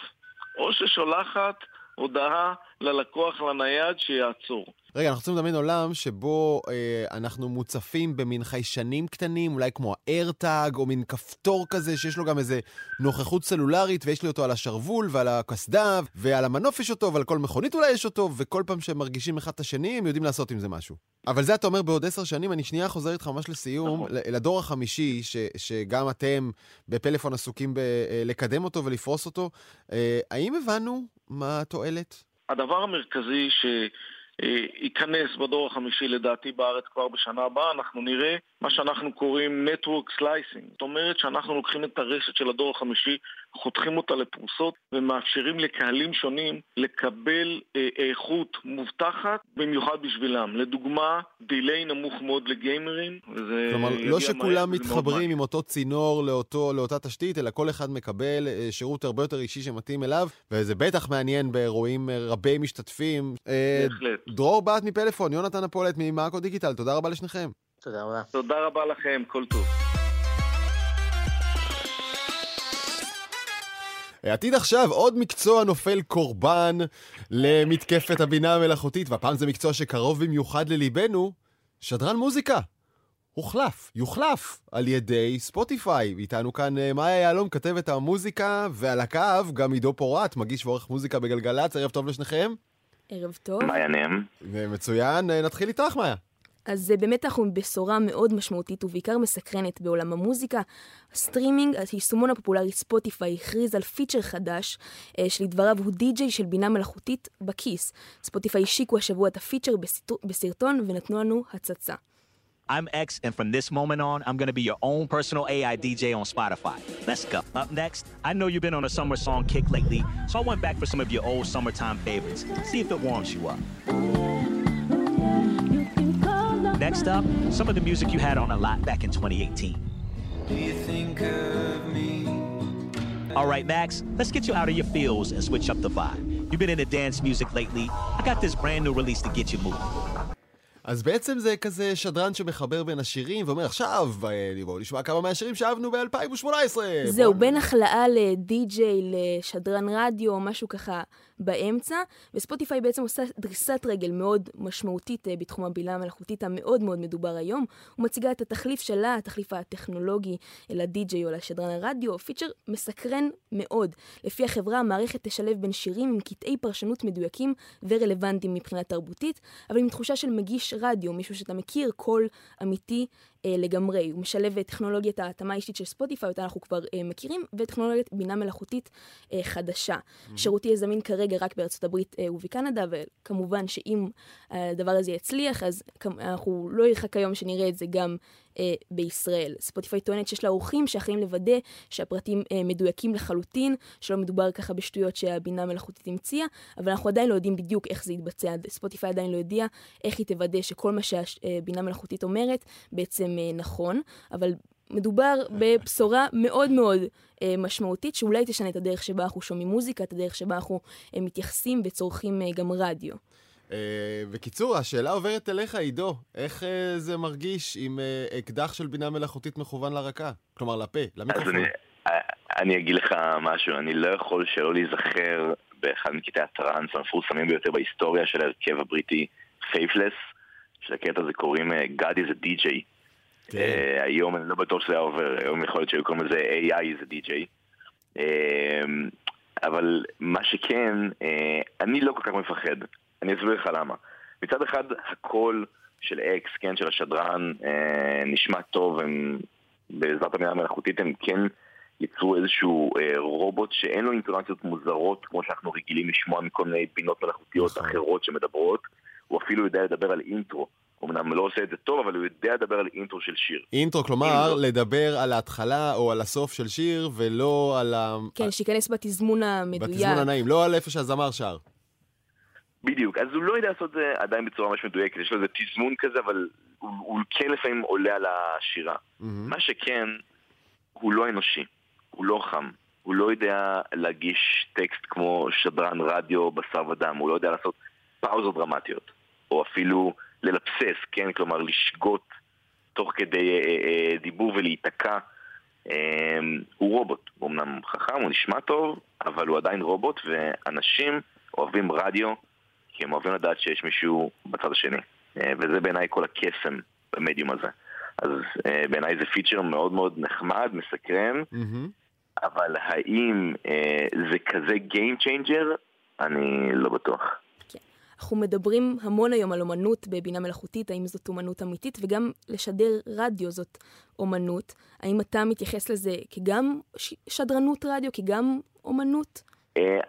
[0.58, 1.64] או ששולחת
[1.94, 4.64] הודעה ללקוח לנייד שיעצור.
[4.96, 10.76] רגע, אנחנו רוצים לדמיין עולם שבו אה, אנחנו מוצפים במין חיישנים קטנים, אולי כמו האיירטאג,
[10.76, 12.60] או מין כפתור כזה שיש לו גם איזה
[13.00, 17.38] נוכחות סלולרית, ויש לי אותו על השרוול ועל הקסדה, ועל המנוף יש אותו, ועל כל
[17.38, 20.58] מכונית אולי יש אותו, וכל פעם שהם מרגישים אחד את השני, הם יודעים לעשות עם
[20.58, 20.96] זה משהו.
[21.26, 24.08] אבל זה אתה אומר בעוד עשר שנים, אני שנייה חוזר איתך ממש לסיום, נכון.
[24.10, 26.50] לדור החמישי, ש, שגם אתם
[26.88, 29.50] בפלאפון עסוקים בלקדם אותו ולפרוס אותו.
[29.92, 32.29] אה, האם הבנו מה התועלת?
[32.50, 39.68] הדבר המרכזי שייכנס בדור החמישי לדעתי בארץ כבר בשנה הבאה, אנחנו נראה מה שאנחנו קוראים
[39.68, 40.64] Network Slicing.
[40.72, 43.18] זאת אומרת שאנחנו לוקחים את הרשת של הדור החמישי,
[43.56, 50.56] חותכים אותה לפרוסות ומאפשרים לקהלים שונים לקבל אה, איכות מובטחת במיוחד בשבילם.
[50.56, 53.18] לדוגמה, דיליי נמוך מאוד לגיימרים,
[53.70, 55.30] כלומר, לא שכולם מתחברים.
[55.30, 59.62] עם אותו צינור לאותו, לאותה תשתית, אלא כל אחד מקבל אה, שירות הרבה יותר אישי
[59.62, 63.34] שמתאים אליו, וזה בטח מעניין באירועים אה, רבי משתתפים.
[63.48, 64.20] אה, בהחלט.
[64.28, 67.50] דרור בת מפלאפון, יונתן הפולט ממאקו דיגיטל, תודה רבה לשניכם.
[67.82, 68.22] תודה רבה.
[68.30, 69.66] תודה רבה לכם, כל טוב.
[74.22, 76.78] עתיד עכשיו, עוד מקצוע נופל קורבן
[77.30, 81.32] למתקפת הבינה המלאכותית, והפעם זה מקצוע שקרוב במיוחד לליבנו,
[81.80, 82.58] שדרן מוזיקה.
[83.32, 86.14] הוחלף, יוחלף על ידי ספוטיפיי.
[86.18, 91.18] איתנו כאן אה, מאיה יהלום, כתבת המוזיקה, ועל הקו גם עידו פורט, מגיש ועורך מוזיקה
[91.18, 92.52] בגלגלצ, ערב טוב לשניכם.
[93.08, 93.64] ערב טוב.
[93.64, 94.24] מה העניינים?
[94.54, 96.14] אה, מצוין, אה, נתחיל איתך, מאיה.
[96.64, 100.60] אז אה, באמת אנחנו עם בשורה מאוד משמעותית ובעיקר מסקרנת בעולם המוזיקה.
[101.12, 104.78] הסטרימינג, היישומון הפופולרי ספוטיפיי הכריז על פיצ'ר חדש,
[105.18, 107.92] אה, שלדבריו הוא די-ג'יי של בינה מלאכותית בכיס.
[108.22, 111.94] ספוטיפיי השיקו השבוע את הפיצ'ר בסרט- בסרטון ונתנו לנו הצצה.
[112.70, 116.04] I'm X, and from this moment on, I'm gonna be your own personal AI DJ
[116.20, 116.76] on Spotify.
[117.08, 117.40] Let's go.
[117.60, 120.00] Up next, I know you've been on a summer song kick lately,
[120.30, 122.42] so I went back for some of your old summertime favorites.
[122.70, 124.59] See if it warms you up.
[126.80, 129.76] Next up, some of the music you had on a lot back in 2018.
[130.48, 132.26] Do you think of me?
[133.36, 136.24] All right, Max, let's get you out of your feels and switch up the vibe.
[136.50, 137.86] You've been into dance music lately.
[138.18, 140.10] I got this brand new release to get you moving.
[140.84, 144.12] אז בעצם זה כזה שדרן שמחבר בין השירים ואומר עכשיו
[144.64, 146.78] בואו נשמע כמה מהשירים שאהבנו ב-2018.
[147.04, 151.02] זהו, בין החלאה לדי-ג'יי לשדרן רדיו משהו ככה
[151.40, 151.96] באמצע,
[152.34, 157.64] וספוטיפיי בעצם עושה דריסת רגל מאוד משמעותית אה, בתחום הבינה המלאכותית המאוד מאוד מדובר היום.
[157.96, 160.36] היא מציגה את התחליף שלה, התחליף הטכנולוגי
[160.70, 163.96] לדי-ג'יי או לשדרן הרדיו, פיצ'ר מסקרן מאוד.
[164.24, 169.88] לפי החברה, המערכת תשלב בין שירים עם קטעי פרשנות מדויקים ורלוונטיים מבחינה תרבותית, אבל עם
[169.88, 172.28] תחושה של מגיש רדיו, מישהו שאתה מכיר, קול
[172.62, 173.06] אמיתי
[173.46, 174.10] לגמרי.
[174.10, 178.36] הוא משלב את טכנולוגיית ההתאמה האישית של ספוטיפיי, אותה אנחנו כבר אה, מכירים, וטכנולוגיית בינה
[178.36, 178.90] מלאכותית
[179.32, 179.96] אה, חדשה.
[179.96, 180.36] Mm-hmm.
[180.36, 184.08] שירות יהיה זמין כרגע רק בארצות הברית אה, ובקנדה, וכמובן שאם
[184.50, 185.82] הדבר הזה יצליח, אז
[186.20, 188.16] אנחנו לא ירחק היום שנראה את זה גם
[188.58, 189.54] אה, בישראל.
[189.60, 191.58] ספוטיפיי טוענת שיש לה אורחים שאחראים לוודא
[191.90, 196.46] שהפרטים אה, מדויקים לחלוטין, שלא מדובר ככה בשטויות שהבינה המלאכותית המציאה,
[196.78, 198.54] אבל אנחנו עדיין לא יודעים בדיוק איך זה יתבצע.
[198.68, 199.66] ספוטיפיי עדיין לא יודיע
[200.04, 204.00] איך היא תוודא שכל מה שהבינה המלאכותית אומרת בעצם אה, נכון,
[204.32, 204.52] אבל
[204.90, 207.00] מדובר בבשורה מאוד מאוד
[207.42, 210.80] אה, משמעותית, שאולי תשנה את הדרך שבה אנחנו שומעים מוזיקה, את הדרך שבה אנחנו
[211.16, 213.14] אה, מתייחסים וצורכים אה, גם רדיו.
[213.72, 216.14] אה, בקיצור, השאלה עוברת אליך, עידו.
[216.34, 220.32] איך אה, זה מרגיש עם אה, אקדח של בינה מלאכותית מכוון לרקה?
[220.54, 221.56] כלומר, לפה, למיקרופון.
[221.56, 221.64] אני,
[222.60, 225.52] אני אגיד לך משהו, אני לא יכול שלא להיזכר
[225.82, 229.26] באחד מקטעי הטראנס המפורסמים ביותר בהיסטוריה של ההרכב הבריטי,
[229.72, 230.12] פייתלס,
[230.80, 232.68] שלקטע הזה קוראים God is a DJ.
[233.50, 233.58] כן.
[233.58, 236.82] Uh, היום אני לא בטוח שזה היה עובר, היום יכול להיות שהיו קוראים לזה AI
[236.82, 237.32] is a DJ.
[238.18, 238.20] Uh,
[239.62, 241.24] אבל מה שכן, uh,
[241.80, 242.76] אני לא כל כך מפחד.
[243.22, 243.94] אני אסביר לך למה.
[244.42, 245.66] מצד אחד, הקול
[246.00, 249.38] של אקס, כן, של השדרן, אה, נשמע טוב, הם,
[249.90, 251.40] בעזרת המילה המלאכותית הם כן
[252.00, 257.22] ייצרו איזשהו אה, רובוט שאין לו אינטונציות מוזרות, כמו שאנחנו רגילים לשמוע מכל מיני בינות
[257.22, 257.84] מלאכותיות נכון.
[257.84, 258.80] אחרות שמדברות.
[259.28, 260.66] הוא אפילו יודע לדבר על אינטרו.
[260.98, 263.60] הוא אמנם לא עושה את זה טוב, אבל הוא יודע לדבר על אינטרו של שיר.
[263.72, 264.60] אינטרו, כלומר, אינטרו.
[264.60, 268.16] לדבר על ההתחלה או על הסוף של שיר, ולא על ה...
[268.34, 269.90] כן, שייכנס בתזמון המדויק.
[269.90, 271.56] בתזמון הנעים, לא על איפה שהזמר שר.
[272.84, 275.46] בדיוק, אז הוא לא יודע לעשות את זה עדיין בצורה ממש מדויקת, יש לו איזה
[275.48, 278.94] תזמון כזה, אבל הוא, הוא כן לפעמים עולה על השירה.
[278.94, 279.24] Mm-hmm.
[279.24, 280.08] מה שכן,
[280.92, 281.64] הוא לא אנושי,
[282.10, 282.70] הוא לא חם,
[283.02, 287.74] הוא לא יודע להגיש טקסט כמו שדרן רדיו בשר ודם, הוא לא יודע לעשות
[288.20, 289.10] פאוזות דרמטיות,
[289.50, 292.28] או אפילו ללבסס, כן, כלומר לשגות
[292.92, 295.18] תוך כדי אה, אה, דיבור ולהיתקע.
[295.90, 296.38] אה,
[296.76, 301.20] הוא רובוט, הוא אמנם חכם, הוא נשמע טוב, אבל הוא עדיין רובוט, ואנשים
[301.58, 302.34] אוהבים רדיו
[303.00, 304.96] כי הם אוהבים לדעת שיש מישהו בצד השני.
[305.36, 306.78] אה, וזה בעיניי כל הקסם
[307.12, 307.66] במדיום הזה.
[308.22, 308.30] אז
[308.66, 311.88] אה, בעיניי זה פיצ'ר מאוד מאוד נחמד, מסקרן, mm-hmm.
[312.42, 315.76] אבל האם אה, זה כזה Game Changer?
[316.20, 317.20] אני לא בטוח.
[317.68, 317.78] כן.
[318.18, 323.50] אנחנו מדברים המון היום על אומנות בבינה מלאכותית, האם זאת אומנות אמיתית, וגם לשדר רדיו
[323.50, 323.78] זאת
[324.18, 324.74] אומנות.
[325.02, 326.80] האם אתה מתייחס לזה כגם
[327.28, 329.42] שדרנות רדיו, כגם אומנות?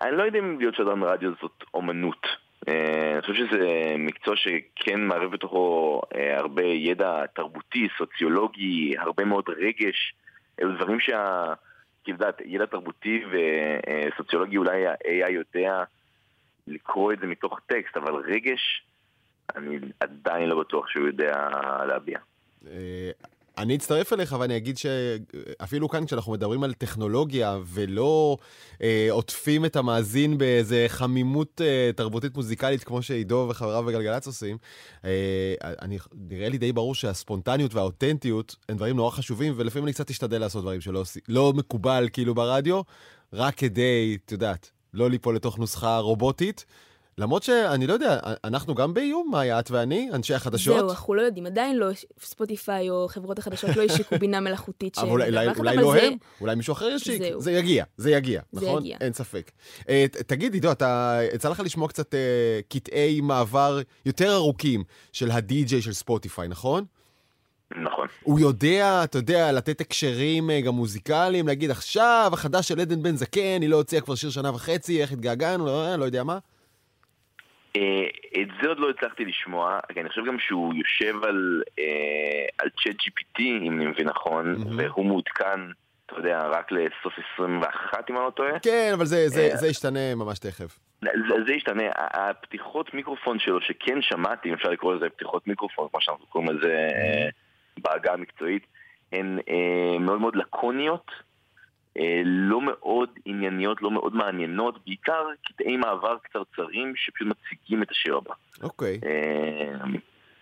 [0.02, 2.28] אני לא יודע אם להיות שדרן רדיו זאת אומנות.
[2.68, 9.46] אה, אני חושב שזה מקצוע שכן מערב בתוכו אה, הרבה ידע תרבותי, סוציולוגי, הרבה מאוד
[9.50, 10.14] רגש.
[10.62, 11.54] אלו דברים שה...
[12.04, 15.84] כי יודעת, ידע תרבותי וסוציולוגי אולי ה-AI יודע
[16.68, 18.84] לקרוא את זה מתוך טקסט, אבל רגש,
[19.56, 21.50] אני עדיין לא בטוח שהוא יודע
[21.88, 22.20] להביע.
[23.58, 28.38] אני אצטרף אליך ואני אגיד שאפילו כאן כשאנחנו מדברים על טכנולוגיה ולא
[28.82, 34.58] אה, עוטפים את המאזין באיזה חמימות אה, תרבותית מוזיקלית כמו שעידו וחבריו בגלגלצ עושים,
[35.06, 35.98] אה, אני,
[36.30, 40.62] נראה לי די ברור שהספונטניות והאותנטיות הם דברים נורא חשובים ולפעמים אני קצת אשתדל לעשות
[40.62, 42.82] דברים שלא לא מקובל כאילו ברדיו,
[43.34, 46.66] רק כדי, את יודעת, לא ליפול לתוך נוסחה רובוטית.
[47.18, 50.78] למרות שאני לא יודע, אנחנו גם באיום, מאיה, את ואני, אנשי החדשות.
[50.78, 51.88] זהו, אנחנו לא יודעים, עדיין לא,
[52.20, 56.04] ספוטיפיי או חברות החדשות לא השיקו בינה מלאכותית אבל אולי, אולי, לא זה...
[56.04, 57.22] הם, אולי מישהו אחר ישיק.
[57.22, 57.42] זהו.
[57.42, 58.82] זה יגיע, זה יגיע, זה נכון?
[58.86, 58.98] יגיע.
[59.02, 59.52] אין ספק.
[59.80, 59.88] Uh,
[60.28, 62.18] תגיד, עידו, אתה, יצא לך לשמוע קצת uh,
[62.70, 66.86] קטעי מעבר יותר ארוכים של הדי-ג'יי של ספוטיפיי, נכון?
[67.84, 68.08] נכון.
[68.24, 73.16] הוא יודע, אתה יודע, לתת הקשרים uh, גם מוזיקליים, להגיד עכשיו, החדש של עדן בן
[73.16, 76.38] זקן, היא לא הוציאה כבר שיר שנה וחצי, איך התגעגענו, לא, לא יודע מה.
[77.78, 82.46] אה, את זה עוד לא הצלחתי לשמוע, כי אני חושב גם שהוא יושב על, אה,
[82.58, 84.68] על צ'אט GPT, אם אני מבין נכון, mm-hmm.
[84.78, 85.60] והוא מעודכן,
[86.06, 88.60] אתה יודע, רק לסוף 21, אם אני לא טועה.
[88.60, 90.80] כן, אבל זה, זה, זה ישתנה ממש תכף.
[91.02, 91.10] זה,
[91.48, 91.84] זה ישתנה.
[91.98, 96.88] הפתיחות מיקרופון שלו, שכן שמעתי, אם אפשר לקרוא לזה פתיחות מיקרופון, כמו שאנחנו קוראים לזה
[96.90, 97.82] mm-hmm.
[97.84, 98.66] בעגה המקצועית,
[99.12, 101.12] הן אה, מאוד מאוד לקוניות.
[101.98, 108.18] אה, לא מאוד ענייניות, לא מאוד מעניינות, בעיקר קטעי מעבר קצרצרים שפשוט מציגים את השיר
[108.18, 108.34] הבא.
[108.64, 109.00] אוקיי.
[109.06, 109.86] אה,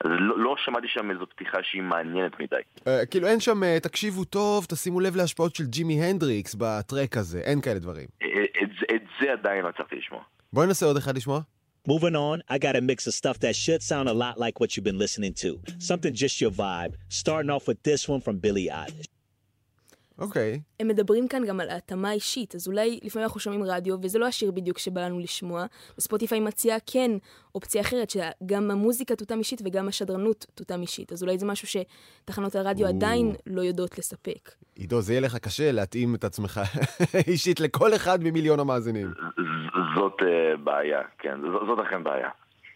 [0.04, 2.56] אז לא, לא שמעתי שם איזו פתיחה שהיא מעניינת מדי.
[2.80, 7.39] Uh, כאילו אין שם, uh, תקשיבו טוב, תשימו לב להשפעות של ג'ימי הנדריקס בטרק הזה,
[7.39, 8.08] אין כאלה דברים.
[8.18, 8.24] את,
[8.64, 10.22] את, את זה עדיין לא הצלחתי לשמוע.
[10.54, 11.41] בואי ננסה עוד אחד לשמוע.
[11.88, 14.70] Moving on, I got a mix of stuff that should sound a lot like what
[14.76, 15.50] you've been listening to.
[15.80, 16.93] Something just your vibe.
[17.10, 19.08] Starting off with this one from Billie Eilish.
[20.20, 20.53] אוקיי.
[20.55, 20.59] Okay.
[20.80, 24.26] הם מדברים כאן גם על התאמה אישית, אז אולי לפעמים אנחנו שומעים רדיו, וזה לא
[24.26, 25.65] השיר בדיוק שבא לנו לשמוע,
[25.97, 27.11] וספוטיפיי מציע כן
[27.55, 32.55] אופציה אחרת, שגם המוזיקה תותאם אישית וגם השדרנות תותאם אישית, אז אולי זה משהו שתחנות
[32.55, 32.91] הרדיו או...
[32.91, 34.51] עדיין לא יודעות לספק.
[34.76, 36.61] עידו, זה יהיה לך קשה להתאים את עצמך
[37.28, 39.13] אישית לכל אחד ממיליון המאזינים.
[39.95, 42.30] זאת uh, בעיה, כן, זאת, זאת אכן בעיה.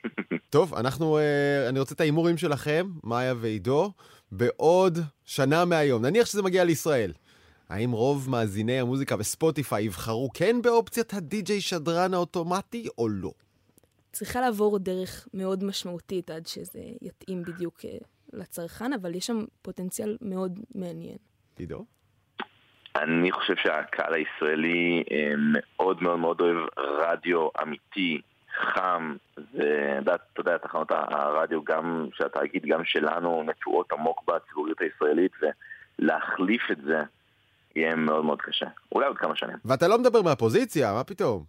[0.49, 3.91] טוב, אנחנו, uh, אני רוצה את ההימורים שלכם, מאיה ועידו,
[4.31, 6.05] בעוד שנה מהיום.
[6.05, 7.11] נניח שזה מגיע לישראל.
[7.69, 13.31] האם רוב מאזיני המוזיקה בספוטיפיי יבחרו כן באופציית הדי-ג'יי שדרן האוטומטי או לא?
[14.11, 17.89] צריכה לעבור דרך מאוד משמעותית עד שזה יתאים בדיוק אה,
[18.33, 21.17] לצרכן, אבל יש שם פוטנציאל מאוד מעניין.
[21.57, 21.85] עידו?
[22.95, 28.21] אני חושב שהקהל הישראלי אה, מאוד מאוד מאוד אוהב רדיו אמיתי,
[28.73, 29.15] חם,
[30.05, 35.31] ואתה יודע, תחנות הרדיו גם של התאגיד, גם שלנו, נטועות עמוק בציבוריות הישראלית,
[35.99, 37.01] ולהחליף את זה
[37.75, 38.65] יהיה מאוד מאוד קשה.
[38.91, 39.57] אולי עוד כמה שנים.
[39.65, 41.43] ואתה לא מדבר מהפוזיציה, מה פתאום?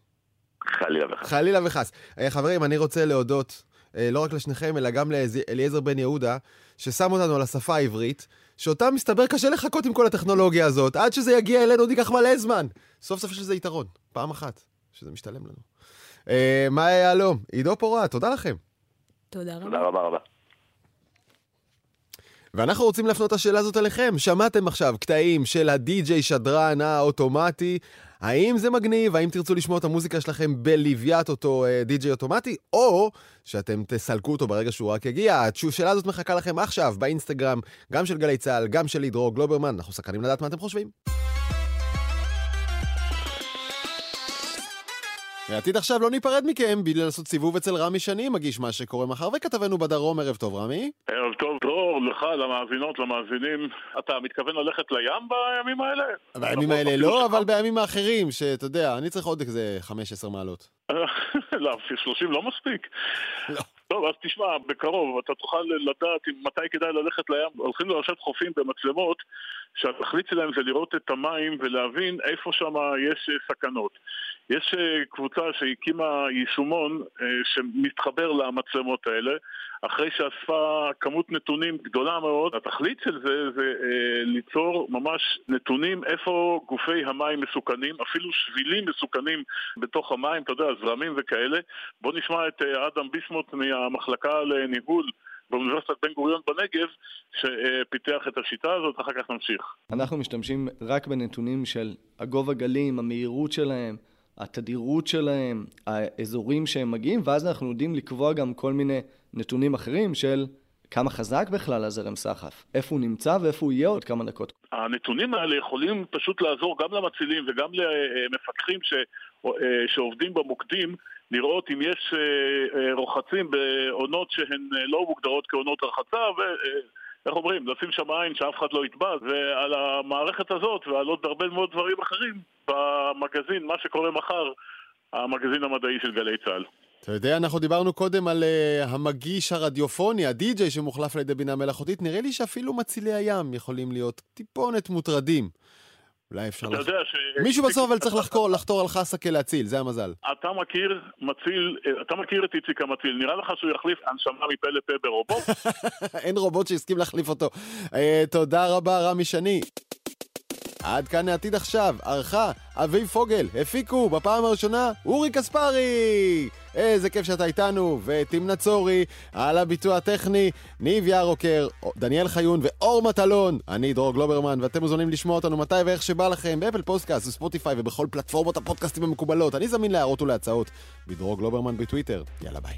[0.67, 1.27] חלילה וחס.
[1.27, 1.93] חלילה וחס.
[2.19, 3.63] אה, חברים, אני רוצה להודות
[3.97, 6.37] אה, לא רק לשניכם, אלא גם לאליעזר בן יהודה,
[6.77, 11.33] ששם אותנו על השפה העברית, שאותה מסתבר קשה לחכות עם כל הטכנולוגיה הזאת, עד שזה
[11.33, 12.67] יגיע אלינו עוד ייקח מלא זמן.
[13.03, 15.63] סוף סוף יש לזה יתרון, פעם אחת, שזה משתלם לנו.
[16.29, 18.55] אה, מאיה יהלום, עידו פורט, תודה לכם.
[19.31, 19.65] תודה רבה.
[19.65, 20.19] תודה רבה רבה.
[22.55, 24.15] ואנחנו רוצים להפנות את השאלה הזאת אליכם.
[24.19, 27.79] שמעתם עכשיו קטעים של הדי-ג'יי שדרן האוטומטי.
[28.21, 29.17] האם זה מגניב?
[29.17, 32.57] האם תרצו לשמוע את המוזיקה שלכם בלוויית אותו uh, די-ג'יי אוטומטי?
[32.73, 33.11] או
[33.45, 35.43] שאתם תסלקו אותו ברגע שהוא רק יגיע?
[35.69, 37.61] השאלה הזאת מחכה לכם עכשיו באינסטגרם,
[37.93, 39.75] גם של גלי צה"ל, גם של עידרו גלוברמן.
[39.75, 40.89] אנחנו סקרנים לדעת מה אתם חושבים.
[45.49, 49.29] העתיד עכשיו לא ניפרד מכם בלי לעשות סיבוב אצל רמי שני, מגיש מה שקורה מחר,
[49.37, 50.91] וכתבנו בדרום, ערב טוב רמי.
[51.09, 53.69] ערב טוב דרור, לך, למאזינות, למאזינים.
[53.99, 56.05] אתה מתכוון ללכת לים בימים האלה?
[56.37, 60.69] בימים האלה לא, אבל בימים האחרים, שאתה יודע, אני צריך עוד איזה 15 מעלות.
[61.53, 62.89] לא, 30 לא מספיק.
[63.49, 63.61] לא.
[63.89, 67.49] טוב, אז תשמע, בקרוב אתה תוכל לדעת מתי כדאי ללכת לים.
[67.57, 69.17] הולכים לרשת חופים במצלמות
[69.75, 72.75] שהתכלית שלהם זה לראות את המים ולהבין איפה שם
[73.11, 73.99] יש סכנות.
[74.51, 79.33] יש אה, קבוצה שהקימה יישומון אה, שמתחבר למצלמות האלה
[79.83, 82.55] אחרי שאספה כמות נתונים גדולה מאוד.
[82.55, 89.43] התכלית של זה זה אה, ליצור ממש נתונים איפה גופי המים מסוכנים, אפילו שבילים מסוכנים
[89.77, 91.59] בתוך המים, אתה יודע, זרמים וכאלה.
[92.01, 95.11] בוא נשמע את אדם ביסמוט מהמחלקה לניהול
[95.51, 96.89] באוניברסיטת בן גוריון בנגב,
[97.33, 99.63] שפיתח את השיטה הזאת, אחר כך נמשיך.
[99.93, 103.97] אנחנו משתמשים רק בנתונים של הגובה גלים, המהירות שלהם,
[104.39, 109.01] התדירות שלהם, האזורים שהם מגיעים, ואז אנחנו יודעים לקבוע גם כל מיני
[109.35, 110.47] נתונים אחרים של
[110.91, 114.53] כמה חזק בכלל הזרם סחף, איפה הוא נמצא ואיפה הוא יהיה עוד כמה דקות.
[114.73, 118.95] הנתונים האלה יכולים פשוט לעזור גם למצילים וגם למפקחים ש...
[119.87, 120.95] שעובדים במוקדים
[121.31, 122.15] לראות אם יש
[122.97, 126.41] רוחצים בעונות שהן לא מוגדרות כעונות רחצה ו...
[127.27, 131.49] איך אומרים, לשים שם עין שאף אחד לא יטבע, ועל המערכת הזאת ועל עוד הרבה
[131.49, 132.35] מאוד דברים אחרים
[132.69, 134.53] במגזין, מה שקורה מחר,
[135.13, 136.65] המגזין המדעי של גלי צה"ל.
[137.01, 142.03] אתה יודע, אנחנו דיברנו קודם על uh, המגיש הרדיופוני, הדי-ג'יי שמוחלף על ידי בינה מלאכותית,
[142.03, 145.49] נראה לי שאפילו מצילי הים יכולים להיות טיפונת מוטרדים.
[146.31, 146.67] אולי אפשר...
[146.67, 147.43] אתה יודע ש...
[147.43, 150.13] מישהו בסוף אבל צריך לחקור, לחתור על חסקה להציל, זה המזל.
[150.33, 154.93] אתה מכיר מציל, אתה מכיר את איציק המציל, נראה לך שהוא יחליף הנשמה מפה לפה
[155.03, 155.45] ברובוט?
[156.25, 157.51] אין רובוט שהסכים להחליף אותו.
[157.85, 157.97] Uh,
[158.31, 159.61] תודה רבה, רמי שני.
[160.85, 166.64] עד כאן העתיד עכשיו, ערכה אביב פוגל, הפיקו בפעם הראשונה אורי קספרי!
[166.75, 170.51] איזה כיף שאתה איתנו, ותמנה צורי, על הביצוע הטכני,
[170.81, 173.59] ניב ירוקר, דניאל חיון ואור מטלון.
[173.69, 178.07] אני דרור גלוברמן, ואתם מוזמנים לשמוע אותנו מתי ואיך שבא לכם, באפל פודקאסט וספוטיפיי ובכל
[178.11, 179.55] פלטפורמות הפודקאסטים המקובלות.
[179.55, 180.71] אני זמין להערות ולהצעות.
[181.07, 182.23] בדרור גלוברמן בטוויטר.
[182.43, 182.75] יאללה ביי.